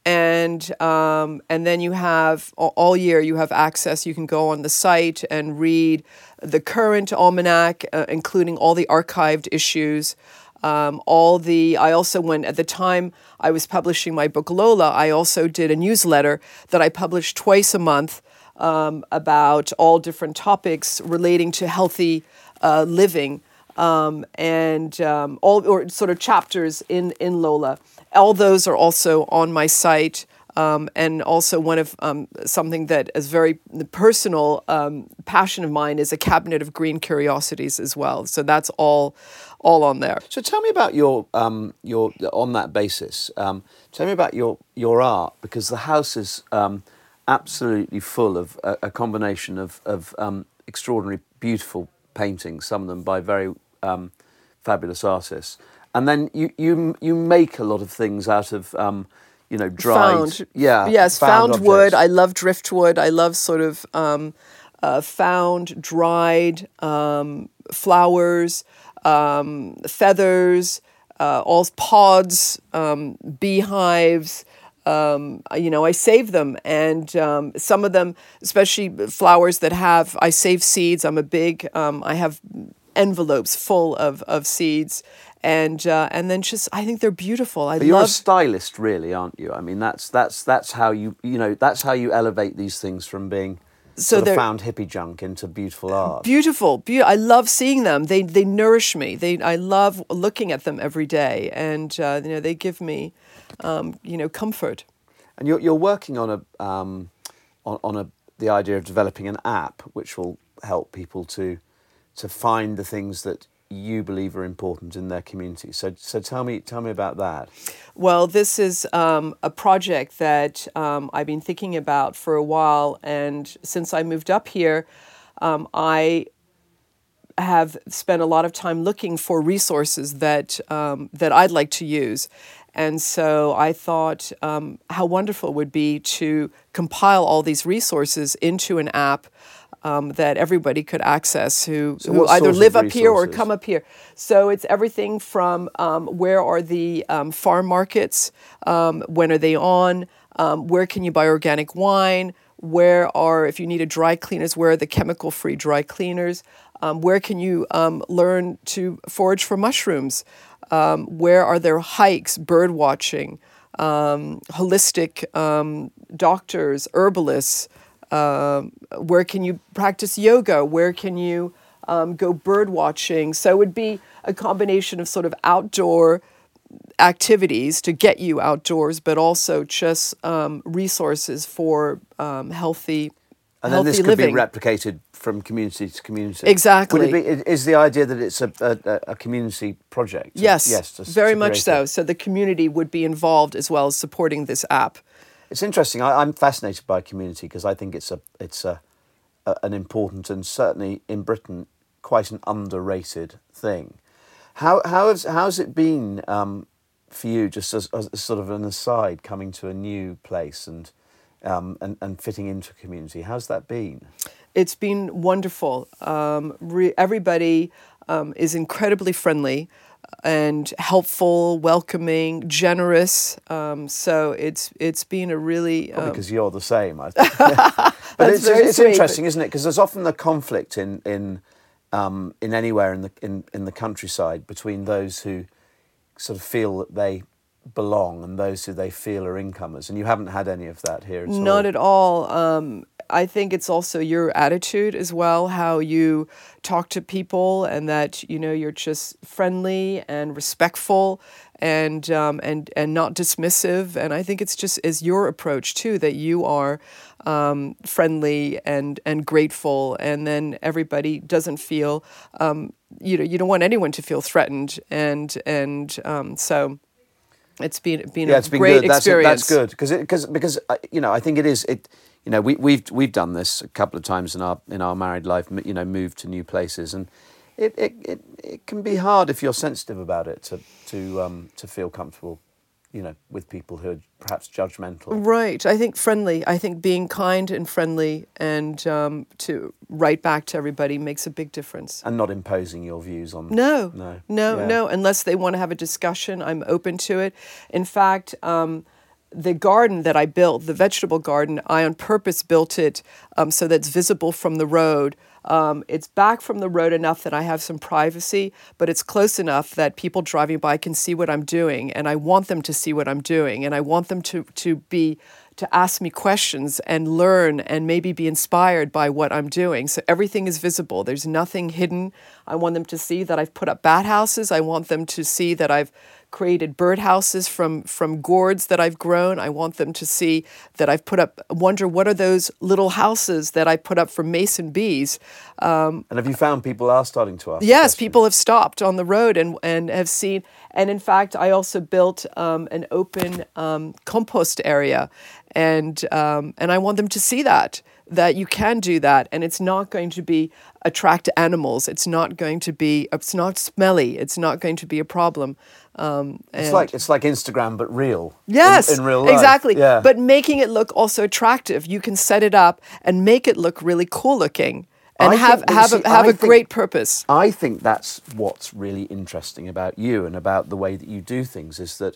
[0.05, 4.07] and um, and then you have all year you have access.
[4.07, 6.03] You can go on the site and read
[6.41, 10.15] the current almanac, uh, including all the archived issues.
[10.63, 14.89] Um, all the I also went at the time I was publishing my book Lola.
[14.89, 18.23] I also did a newsletter that I published twice a month
[18.55, 22.23] um, about all different topics relating to healthy
[22.61, 23.41] uh, living
[23.77, 27.77] um, and um, all or sort of chapters in in Lola.
[28.13, 30.25] All those are also on my site.
[30.55, 33.59] Um, and also one of um, something that is very
[33.91, 38.25] personal um, passion of mine is a cabinet of green curiosities as well.
[38.25, 39.15] So that's all,
[39.59, 40.17] all on there.
[40.29, 43.29] So tell me about your um, your on that basis.
[43.35, 43.61] Tell
[43.99, 46.41] me about your your art because the house is
[47.27, 50.15] absolutely full of a, a combination of of
[50.65, 53.53] extraordinary, beautiful paintings, some of them by very
[53.83, 54.11] um,
[54.63, 55.57] fabulous artists.
[55.93, 59.07] And then you, you, you make a lot of things out of, um,
[59.49, 60.15] you know, dried.
[60.15, 60.47] Found.
[60.53, 60.87] Yeah.
[60.87, 61.93] Yes, found, found wood.
[61.93, 62.97] I love driftwood.
[62.99, 64.33] I love sort of um,
[64.83, 68.63] uh, found, dried um, flowers,
[69.05, 70.81] um, feathers,
[71.19, 74.45] uh, all pods, um, beehives
[74.87, 80.17] um, you know, I save them, and um, some of them, especially flowers that have,
[80.21, 81.03] I save seeds.
[81.03, 82.39] I'm a big, um, I have
[82.95, 85.03] envelopes full of, of seeds,
[85.43, 87.67] and uh, and then just I think they're beautiful.
[87.67, 89.51] I but you're a stylist, really, aren't you?
[89.51, 93.05] I mean, that's that's that's how you you know that's how you elevate these things
[93.05, 93.59] from being
[93.97, 96.23] so they found hippie junk into beautiful art.
[96.23, 98.05] Beautiful, be- I love seeing them.
[98.05, 99.15] They they nourish me.
[99.15, 103.13] They I love looking at them every day, and uh, you know they give me
[103.61, 104.83] um, you know, comfort.
[105.37, 107.09] And you're, you're working on a um,
[107.65, 108.07] on, on a
[108.39, 111.59] the idea of developing an app which will help people to
[112.15, 115.71] to find the things that you believe are important in their community.
[115.71, 117.49] So, so tell me, tell me about that.
[117.95, 122.97] Well, this is um, a project that um, I've been thinking about for a while,
[123.03, 124.87] and since I moved up here,
[125.41, 126.27] um, I
[127.37, 131.85] have spent a lot of time looking for resources that um, that I'd like to
[131.85, 132.29] use.
[132.77, 138.35] And so I thought um, how wonderful it would be to compile all these resources
[138.35, 139.25] into an app
[139.83, 143.63] um, that everybody could access who, so who either live up here or come up
[143.63, 143.83] here.
[144.13, 148.31] So it's everything from um, where are the um, farm markets,
[148.67, 153.59] um, when are they on, um, where can you buy organic wine, where are, if
[153.59, 156.43] you need a dry cleaners, where are the chemical free dry cleaners,
[156.81, 157.65] where can you
[158.07, 160.23] learn to forage for mushrooms.
[160.71, 163.39] Um, where are there hikes, bird watching,
[163.79, 167.69] um, holistic um, doctors, herbalists?
[168.11, 170.63] Um, where can you practice yoga?
[170.63, 171.53] Where can you
[171.87, 173.33] um, go bird watching?
[173.33, 176.21] So it would be a combination of sort of outdoor
[176.99, 183.11] activities to get you outdoors, but also just um, resources for healthy.
[183.63, 184.33] And then this could living.
[184.33, 186.47] be replicated from community to community.
[186.47, 187.11] Exactly.
[187.11, 190.31] Be, is the idea that it's a, a, a community project?
[190.35, 191.81] Yes, yes, to, very to much so.
[191.81, 191.87] It.
[191.87, 194.99] So the community would be involved as well as supporting this app.
[195.49, 196.01] It's interesting.
[196.01, 198.79] I, am fascinated by community because I think it's a it's a,
[199.45, 201.67] a, an important and certainly in Britain
[202.01, 203.95] quite an underrated thing.
[204.53, 206.67] How how has how's it been um,
[207.09, 207.49] for you?
[207.49, 210.89] Just as, as sort of an aside, coming to a new place and
[211.43, 213.23] um, and, and fitting into community.
[213.23, 214.07] How's that been?
[214.57, 215.87] It's been wonderful.
[216.01, 217.71] Um, re- everybody
[218.09, 219.69] um, is incredibly friendly
[220.23, 223.37] and helpful, welcoming, generous.
[223.51, 226.99] Um, so it's it's been a really um, because you're the same.
[226.99, 227.37] I think.
[227.37, 229.45] but it's, it's sweet, interesting, isn't it?
[229.45, 231.41] Because there's often the conflict in in
[231.93, 235.45] um, in anywhere in the in, in the countryside between those who
[236.17, 237.21] sort of feel that they
[237.75, 241.03] belong and those who they feel are incomers, and you haven't had any of that
[241.03, 241.39] here at all.
[241.41, 242.31] Not at all.
[242.31, 246.27] Um, I think it's also your attitude as well, how you
[246.63, 251.21] talk to people, and that you know you're just friendly and respectful,
[251.59, 253.95] and um, and and not dismissive.
[253.95, 256.79] And I think it's just is your approach too that you are
[257.25, 262.03] um, friendly and and grateful, and then everybody doesn't feel.
[262.39, 266.79] Um, you know, you don't want anyone to feel threatened, and and um, so
[267.59, 268.89] it's been been yeah, a it's been great good.
[268.89, 269.47] That's, experience.
[269.47, 271.87] that's good because because because uh, you know I think it is it.
[272.27, 274.97] You know, we, we've we've done this a couple of times in our in our
[274.97, 275.47] married life.
[275.63, 277.09] You know, moved to new places, and
[277.55, 281.47] it it, it, it can be hard if you're sensitive about it to to um,
[281.55, 282.41] to feel comfortable.
[282.91, 285.25] You know, with people who are perhaps judgmental.
[285.25, 285.65] Right.
[285.65, 286.45] I think friendly.
[286.45, 291.29] I think being kind and friendly and um, to write back to everybody makes a
[291.29, 292.01] big difference.
[292.05, 293.47] and not imposing your views on.
[293.47, 294.67] No, no, no, Yeah.
[294.67, 294.87] no.
[294.87, 297.33] Unless they want to have a discussion, I'm open to it.
[297.69, 298.85] In fact, um,
[299.31, 303.03] the garden that I built, the vegetable garden, I on purpose built it
[303.35, 305.15] um, so that's visible from the road.
[305.45, 309.39] Um, it's back from the road enough that I have some privacy, but it's close
[309.39, 312.73] enough that people driving by can see what I'm doing, and I want them to
[312.73, 315.17] see what I'm doing, and I want them to to be
[315.55, 319.87] to ask me questions and learn and maybe be inspired by what I'm doing.
[319.87, 321.03] So everything is visible.
[321.03, 322.13] There's nothing hidden.
[322.45, 324.51] I want them to see that I've put up bat houses.
[324.51, 325.91] I want them to see that I've
[326.31, 329.39] created birdhouses from from gourds that I've grown.
[329.39, 330.45] I want them to see
[330.77, 334.23] that I've put up wonder what are those little houses that I put up for
[334.23, 335.19] mason bees.
[336.09, 337.65] And have you found people are starting to ask?
[337.65, 340.43] Yes, people have stopped on the road and, and have seen.
[340.71, 345.09] And in fact, I also built um, an open um, compost area,
[345.55, 349.43] and um, and I want them to see that that you can do that, and
[349.43, 350.51] it's not going to be
[350.83, 351.87] attract animals.
[351.87, 353.07] It's not going to be.
[353.11, 354.17] It's not smelly.
[354.17, 355.57] It's not going to be a problem.
[355.97, 358.33] Um, It's like it's like Instagram, but real.
[358.47, 359.33] in- Yes, in, real life.
[359.33, 359.75] exactly.
[359.75, 359.99] Yeah.
[360.01, 361.85] But making it look also attractive.
[361.87, 364.85] You can set it up and make it look really cool looking,
[365.19, 367.25] and I have think- have see, a, have I a think- great purpose.
[367.27, 371.43] I think that's what's really interesting about you and about the way that you do
[371.43, 372.15] things is that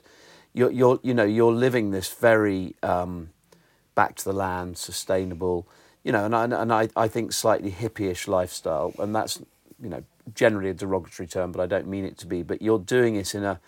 [0.54, 3.30] you're, you're you know you're living this very um,
[3.96, 5.66] back to the land, sustainable,
[6.04, 9.40] you know, and I, and I, I think slightly hippie-ish lifestyle, and that's
[9.82, 10.04] you know
[10.34, 12.44] generally a derogatory term, but I don't mean it to be.
[12.44, 13.60] But you're doing it in a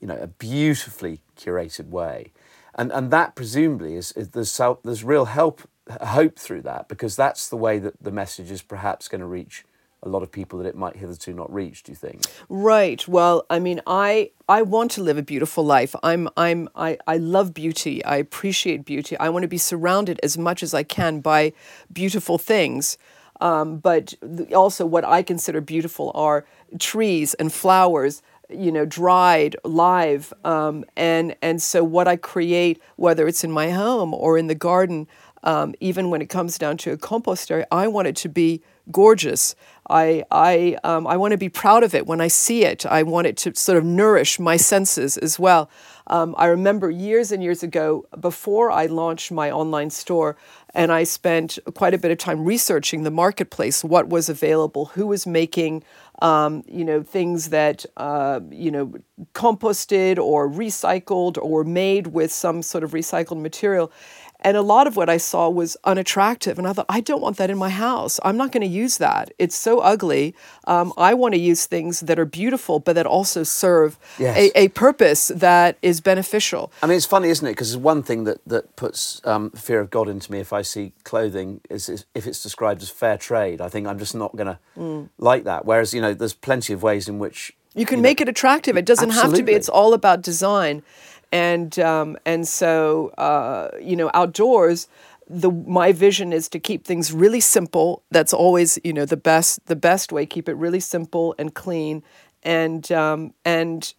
[0.00, 2.32] you know a beautifully curated way,
[2.74, 5.62] and and that presumably is, is there's there's real help
[6.00, 9.64] hope through that because that's the way that the message is perhaps going to reach
[10.04, 11.84] a lot of people that it might hitherto not reach.
[11.84, 12.22] Do you think?
[12.48, 13.06] Right.
[13.06, 15.94] Well, I mean, I I want to live a beautiful life.
[16.02, 18.04] I'm I'm I, I love beauty.
[18.04, 19.16] I appreciate beauty.
[19.18, 21.52] I want to be surrounded as much as I can by
[21.92, 22.98] beautiful things.
[23.42, 24.14] Um, but
[24.54, 26.46] also, what I consider beautiful are
[26.78, 28.22] trees and flowers.
[28.48, 33.70] You know, dried, live, um, and and so what I create, whether it's in my
[33.70, 35.08] home or in the garden,
[35.42, 38.60] um, even when it comes down to a compost area, I want it to be
[38.90, 39.54] gorgeous.
[39.90, 42.86] I I um, I want to be proud of it when I see it.
[42.86, 45.70] I want it to sort of nourish my senses as well.
[46.06, 50.36] Um, I remember years and years ago, before I launched my online store,
[50.74, 55.06] and I spent quite a bit of time researching the marketplace, what was available, who
[55.06, 55.84] was making,
[56.20, 58.94] um, you know, things that uh, you know
[59.34, 63.92] composted or recycled or made with some sort of recycled material.
[64.42, 66.58] And a lot of what I saw was unattractive.
[66.58, 68.18] And I thought, I don't want that in my house.
[68.24, 69.32] I'm not going to use that.
[69.38, 70.34] It's so ugly.
[70.66, 74.36] Um, I want to use things that are beautiful, but that also serve Yes.
[74.36, 76.70] a, a purpose that is beneficial.
[76.82, 77.52] I mean, it's funny, isn't it?
[77.52, 80.92] Because one thing that that puts um, fear of God into me if I see
[81.04, 83.60] clothing is, is if it's described as fair trade.
[83.60, 85.08] I think I'm just not going to Mm.
[85.18, 85.64] like that.
[85.66, 88.76] Whereas you know, there's plenty of ways in which You can know, make it attractive.
[88.76, 89.52] It doesn't have to be.
[89.52, 90.82] It's all about design,
[91.32, 94.88] and um, and so uh, you know, outdoors.
[95.30, 98.02] The my vision is to keep things really simple.
[98.10, 100.26] That's always you know the best the best way.
[100.26, 102.02] Keep it really simple and clean,
[102.42, 103.94] and um, and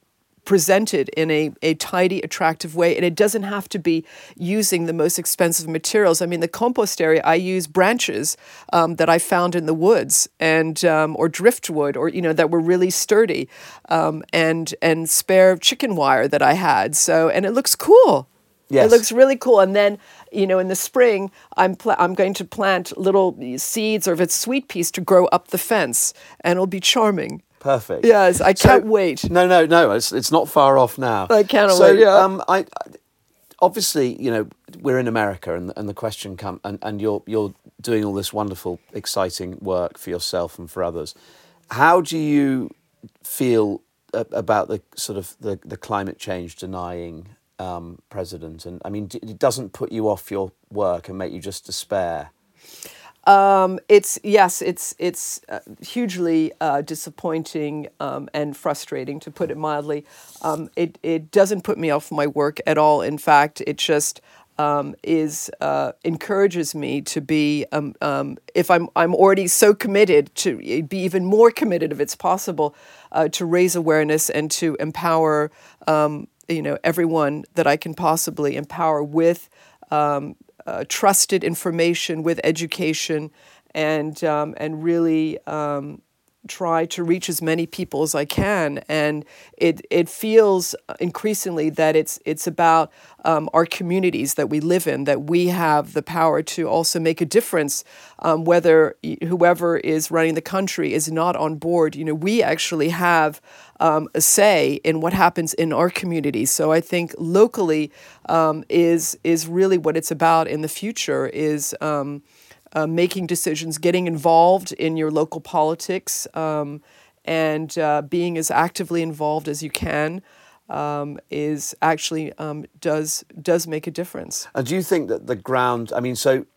[0.46, 2.96] presented in a, a tidy, attractive way.
[2.96, 6.22] And it doesn't have to be using the most expensive materials.
[6.22, 8.38] I mean, the compost area, I use branches
[8.72, 12.50] um, that I found in the woods and um, or driftwood or, you know, that
[12.50, 13.48] were really sturdy
[13.89, 16.96] um, and, and spare chicken wire that I had.
[16.96, 18.28] So, and it looks cool.
[18.70, 18.86] Yes.
[18.86, 19.60] It looks really cool.
[19.60, 20.00] And then,
[20.32, 24.20] you know, in the spring, I'm pla- I'm going to plant little seeds or if
[24.20, 27.44] it's sweet peas to grow up the fence, and it'll be charming.
[27.64, 28.05] Perfect.
[28.05, 29.30] Yes, I So- can't wait.
[29.30, 29.91] No, no, no.
[29.91, 31.28] It's it's not far off now.
[31.30, 32.18] I cannot so, wait, yeah.
[32.24, 32.66] Um, I
[33.59, 34.47] obviously, you know,
[34.82, 38.32] we're in America, and and the question come, and, and you're you're doing all this
[38.34, 41.16] wonderful, exciting work for yourself and for others.
[41.72, 42.70] How do you
[43.24, 43.82] feel
[44.14, 48.66] about the sort of the, the climate change denying um, president?
[48.66, 52.30] And I mean, it doesn't put you off your work and make you just despair.
[53.26, 59.58] Um, it's yes, it's it's uh, hugely uh, disappointing um, and frustrating, to put it
[59.58, 60.06] mildly.
[60.42, 63.02] Um, it it doesn't put me off my work at all.
[63.02, 64.20] In fact, it just
[64.58, 67.66] um, is uh, encourages me to be.
[67.72, 72.16] Um, um, if I'm I'm already so committed to be even more committed, if it's
[72.16, 72.76] possible,
[73.14, 75.50] uh, to raise awareness and to empower.
[76.50, 79.50] You know everyone that I can possibly empower with
[79.92, 83.32] um, uh, trusted information with education
[83.74, 86.01] and um, and really um,
[86.47, 88.80] try to reach as many people as I can.
[88.89, 89.26] And
[89.57, 92.91] it it feels increasingly that it's it's about
[93.26, 97.22] um, our communities that we live in that we have the power to also make
[97.22, 97.84] a difference.
[98.20, 102.89] Um, whether whoever is running the country is not on board, you know, we actually
[102.89, 103.41] have
[103.84, 106.50] um, a say in what happens in our communities.
[106.52, 107.92] So I think locally
[108.30, 111.76] um, is is really what it's about in the future is.
[111.82, 112.24] Um,
[112.76, 116.82] uh, making decisions, getting involved in your local politics, um,
[117.24, 120.24] and uh, being as actively involved as you can
[120.70, 124.48] um, is actually um, does does make a difference.
[124.56, 125.92] And do you think that the ground?
[125.96, 126.48] I mean, so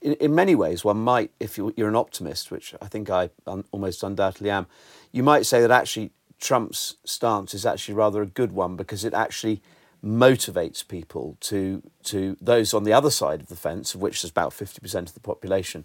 [0.00, 3.30] in, in many ways, one might, if you, you're an optimist, which I think I
[3.46, 4.66] un, almost undoubtedly am,
[5.12, 6.10] you might say that actually
[6.40, 9.62] Trump's stance is actually rather a good one because it actually
[10.04, 14.30] motivates people to to those on the other side of the fence, of which there's
[14.30, 15.84] about fifty percent of the population,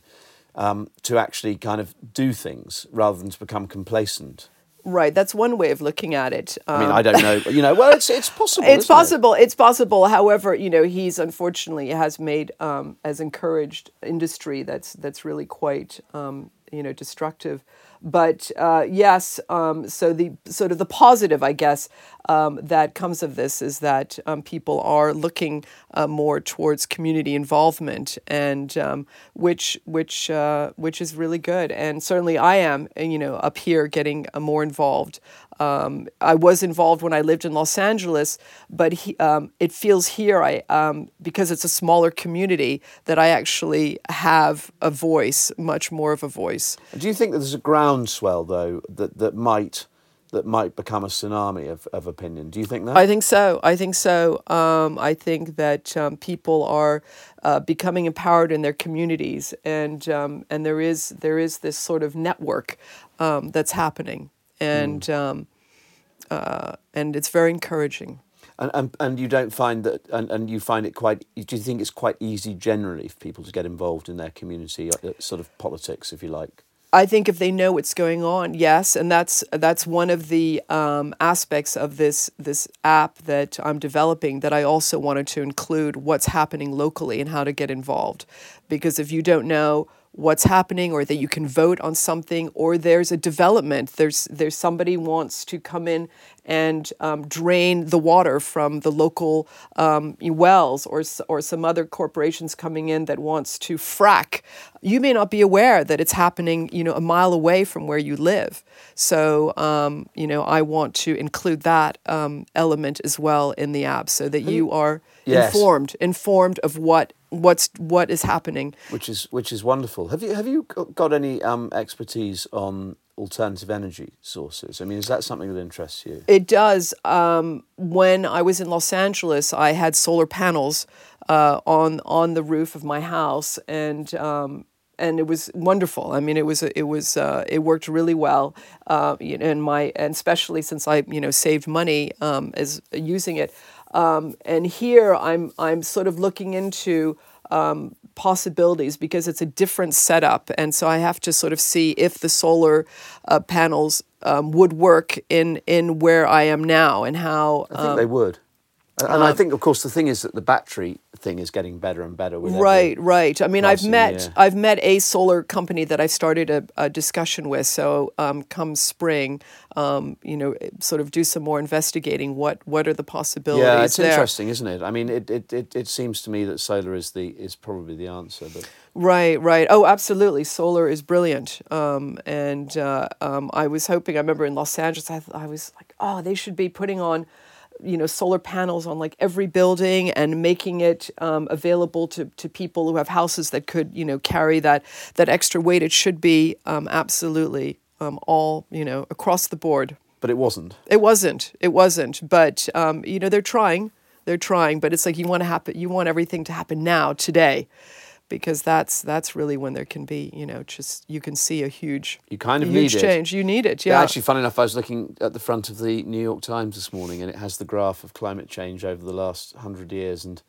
[0.56, 4.50] um, to actually kind of do things rather than to become complacent.
[4.88, 6.60] Right, that's one way of looking at it.
[6.68, 7.74] I mean, I don't know, you know.
[7.74, 8.68] Well, it's it's possible.
[8.68, 8.98] Um, it's isn't it?
[8.98, 9.34] possible.
[9.34, 10.08] It's possible.
[10.08, 16.00] However, you know, he's unfortunately has made um, has encouraged industry that's that's really quite
[16.14, 17.64] um, you know destructive.
[18.06, 21.90] But uh, yes, um, so the sort of the positive, I guess,
[22.30, 25.64] um, that comes of this is that um, people are looking
[25.96, 31.72] uh, more towards community involvement, and um, which which uh, which is really good.
[31.72, 35.20] And certainly, I am, you know, up here getting uh, more involved.
[35.60, 38.38] Um, I was involved when I lived in Los Angeles,
[38.70, 43.30] but he, um, it feels here I um, because it's a smaller community that I
[43.30, 46.76] actually have a voice, much more of a voice.
[46.98, 47.60] Do you think that there's a
[47.96, 49.88] groundswell though that, that might
[50.32, 52.50] that might become a tsunami of, of opinion?
[52.50, 52.98] Do you think that?
[52.98, 53.60] I think so.
[53.64, 54.44] I think so.
[54.48, 57.04] Um, I think that um, people are
[57.44, 62.04] uh, becoming empowered in their communities, and um, and there is there is this sort
[62.04, 62.78] of network
[63.20, 64.30] um, that's happening,
[64.60, 65.48] and um,
[66.30, 68.20] uh, and it's very encouraging.
[68.60, 71.62] and, and and you don't find that and, and you find it quite do you
[71.62, 75.40] think it's quite easy generally for people to get involved in their community uh, sort
[75.40, 76.64] of politics if you like
[76.94, 80.62] I think if they know what's going on, yes, and that's that's one of the
[80.70, 84.40] um, aspects of this this app that I'm developing.
[84.40, 88.26] That I also wanted to include what's happening locally and how to get involved,
[88.70, 92.78] because if you don't know what's happening or that you can vote on something or
[92.78, 93.92] there's a development.
[93.98, 96.08] There's there's somebody wants to come in
[96.46, 102.56] and um, drain the water from the local um, wells or or some other corporations
[102.56, 104.42] coming in that wants to frack.
[104.82, 107.98] You may not be aware that it's happening you know a mile away from where
[107.98, 108.64] you live.
[108.96, 113.84] So um, you know I want to include that um, element as well in the
[113.86, 115.56] app so that you are Yes.
[115.56, 117.12] informed informed of what
[117.42, 120.64] what's what is happening which is which is wonderful have you have you
[120.94, 126.06] got any um, expertise on alternative energy sources i mean is that something that interests
[126.06, 126.94] you It does.
[127.04, 130.88] Um, when I was in Los Angeles, I had solar panels
[131.30, 134.66] uh, on on the roof of my house, and um,
[135.00, 136.12] and it was wonderful.
[136.12, 138.56] I mean, it was it was uh, it worked really well.
[138.88, 142.82] Uh, you know, and my and especially since I you know saved money um, as
[142.92, 143.54] using it.
[143.96, 147.18] Um, and here I'm I'm sort of looking into
[147.50, 151.92] um, possibilities because it's a different setup, and so I have to sort of see
[151.92, 152.86] if the solar
[153.28, 157.68] uh, panels um, would work in in where I am now and how.
[157.72, 158.40] i think um, they would
[159.04, 162.02] And I think, of course, the thing is that the battery thing is getting better
[162.02, 163.42] and better with Right, right.
[163.42, 164.32] I mean, I've met.
[164.38, 167.68] I've met a solar company that I started a, a discussion with.
[167.68, 169.42] So um, come spring,
[169.76, 172.38] um, you know, sort of do some more investigating.
[172.38, 173.66] What what are the possibilities?
[173.66, 174.12] Yeah, it's there.
[174.12, 174.82] interesting, isn't it?
[174.82, 177.98] I mean, it, it, it, it seems to me that solar is the is probably
[177.98, 179.68] the answer, but Right, right.
[179.70, 180.46] Oh, absolutely.
[180.46, 181.62] Solar is brilliant.
[181.70, 184.16] Um, and uh, um, I was hoping.
[184.16, 187.26] I remember in Los Angeles, I, I was like, oh, they should be putting on,
[187.84, 192.50] you know, solar panels on like every building and making it um, available to, to
[192.50, 194.84] people who have houses that could, you know, carry that
[195.16, 195.84] that extra weight.
[195.84, 199.98] It should be um, absolutely um, all, you know, across the board.
[200.22, 200.76] but it wasn't.
[200.88, 201.54] It wasn't.
[201.60, 202.28] It wasn't.
[202.28, 203.92] But um, you know, they're trying.
[204.26, 204.80] They're trying.
[204.80, 205.78] But it's like you want to happen.
[205.78, 207.68] You want everything to happen now, today,
[208.30, 210.32] because that's that's really when there can be.
[210.34, 212.20] You know, just you can see a huge.
[212.30, 213.02] You kind of huge need it.
[213.02, 213.34] change.
[213.34, 213.86] You need it.
[213.86, 214.02] Yeah.
[214.02, 216.92] Actually, fun enough, I was looking at the front of the New York Times this
[216.92, 220.42] morning, and it has the graph of climate change over the last hundred years, and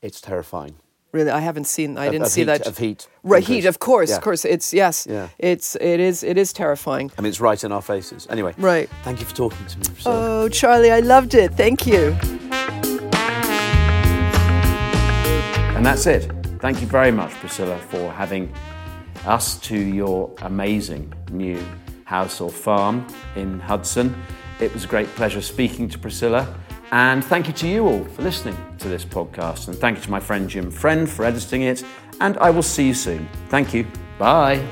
[0.00, 0.74] it's terrifying.
[1.12, 1.98] really, I haven't seen.
[1.98, 2.66] I Of- didn't of see heat- that.
[2.66, 3.66] of heat Right, heat.
[3.66, 4.16] Of course, Yeah.
[4.16, 4.44] of course.
[4.46, 5.06] It's yes.
[5.08, 5.28] Yeah.
[5.38, 7.12] It's it is it is terrifying.
[7.18, 8.26] I mean, it's right in our faces.
[8.30, 8.88] Anyway, Right.
[9.04, 10.14] Thank you for talking to me, Priscilla.
[10.44, 11.52] Oh, Charlie, I loved it.
[11.54, 12.16] Thank you.
[15.76, 16.30] And that's it.
[16.62, 18.54] Thank you very much, Priscilla, for having
[19.26, 21.60] us to your amazing new
[22.04, 23.04] house or farm
[23.34, 24.14] in Hudson.
[24.60, 26.54] It was a great pleasure speaking to Priscilla.
[26.92, 29.66] And thank you to you all for listening to this podcast.
[29.66, 31.84] And thank you to my friend Jim Friend for editing it.
[32.20, 33.28] And I will see you soon.
[33.48, 33.84] Thank you.
[34.16, 34.64] Bye.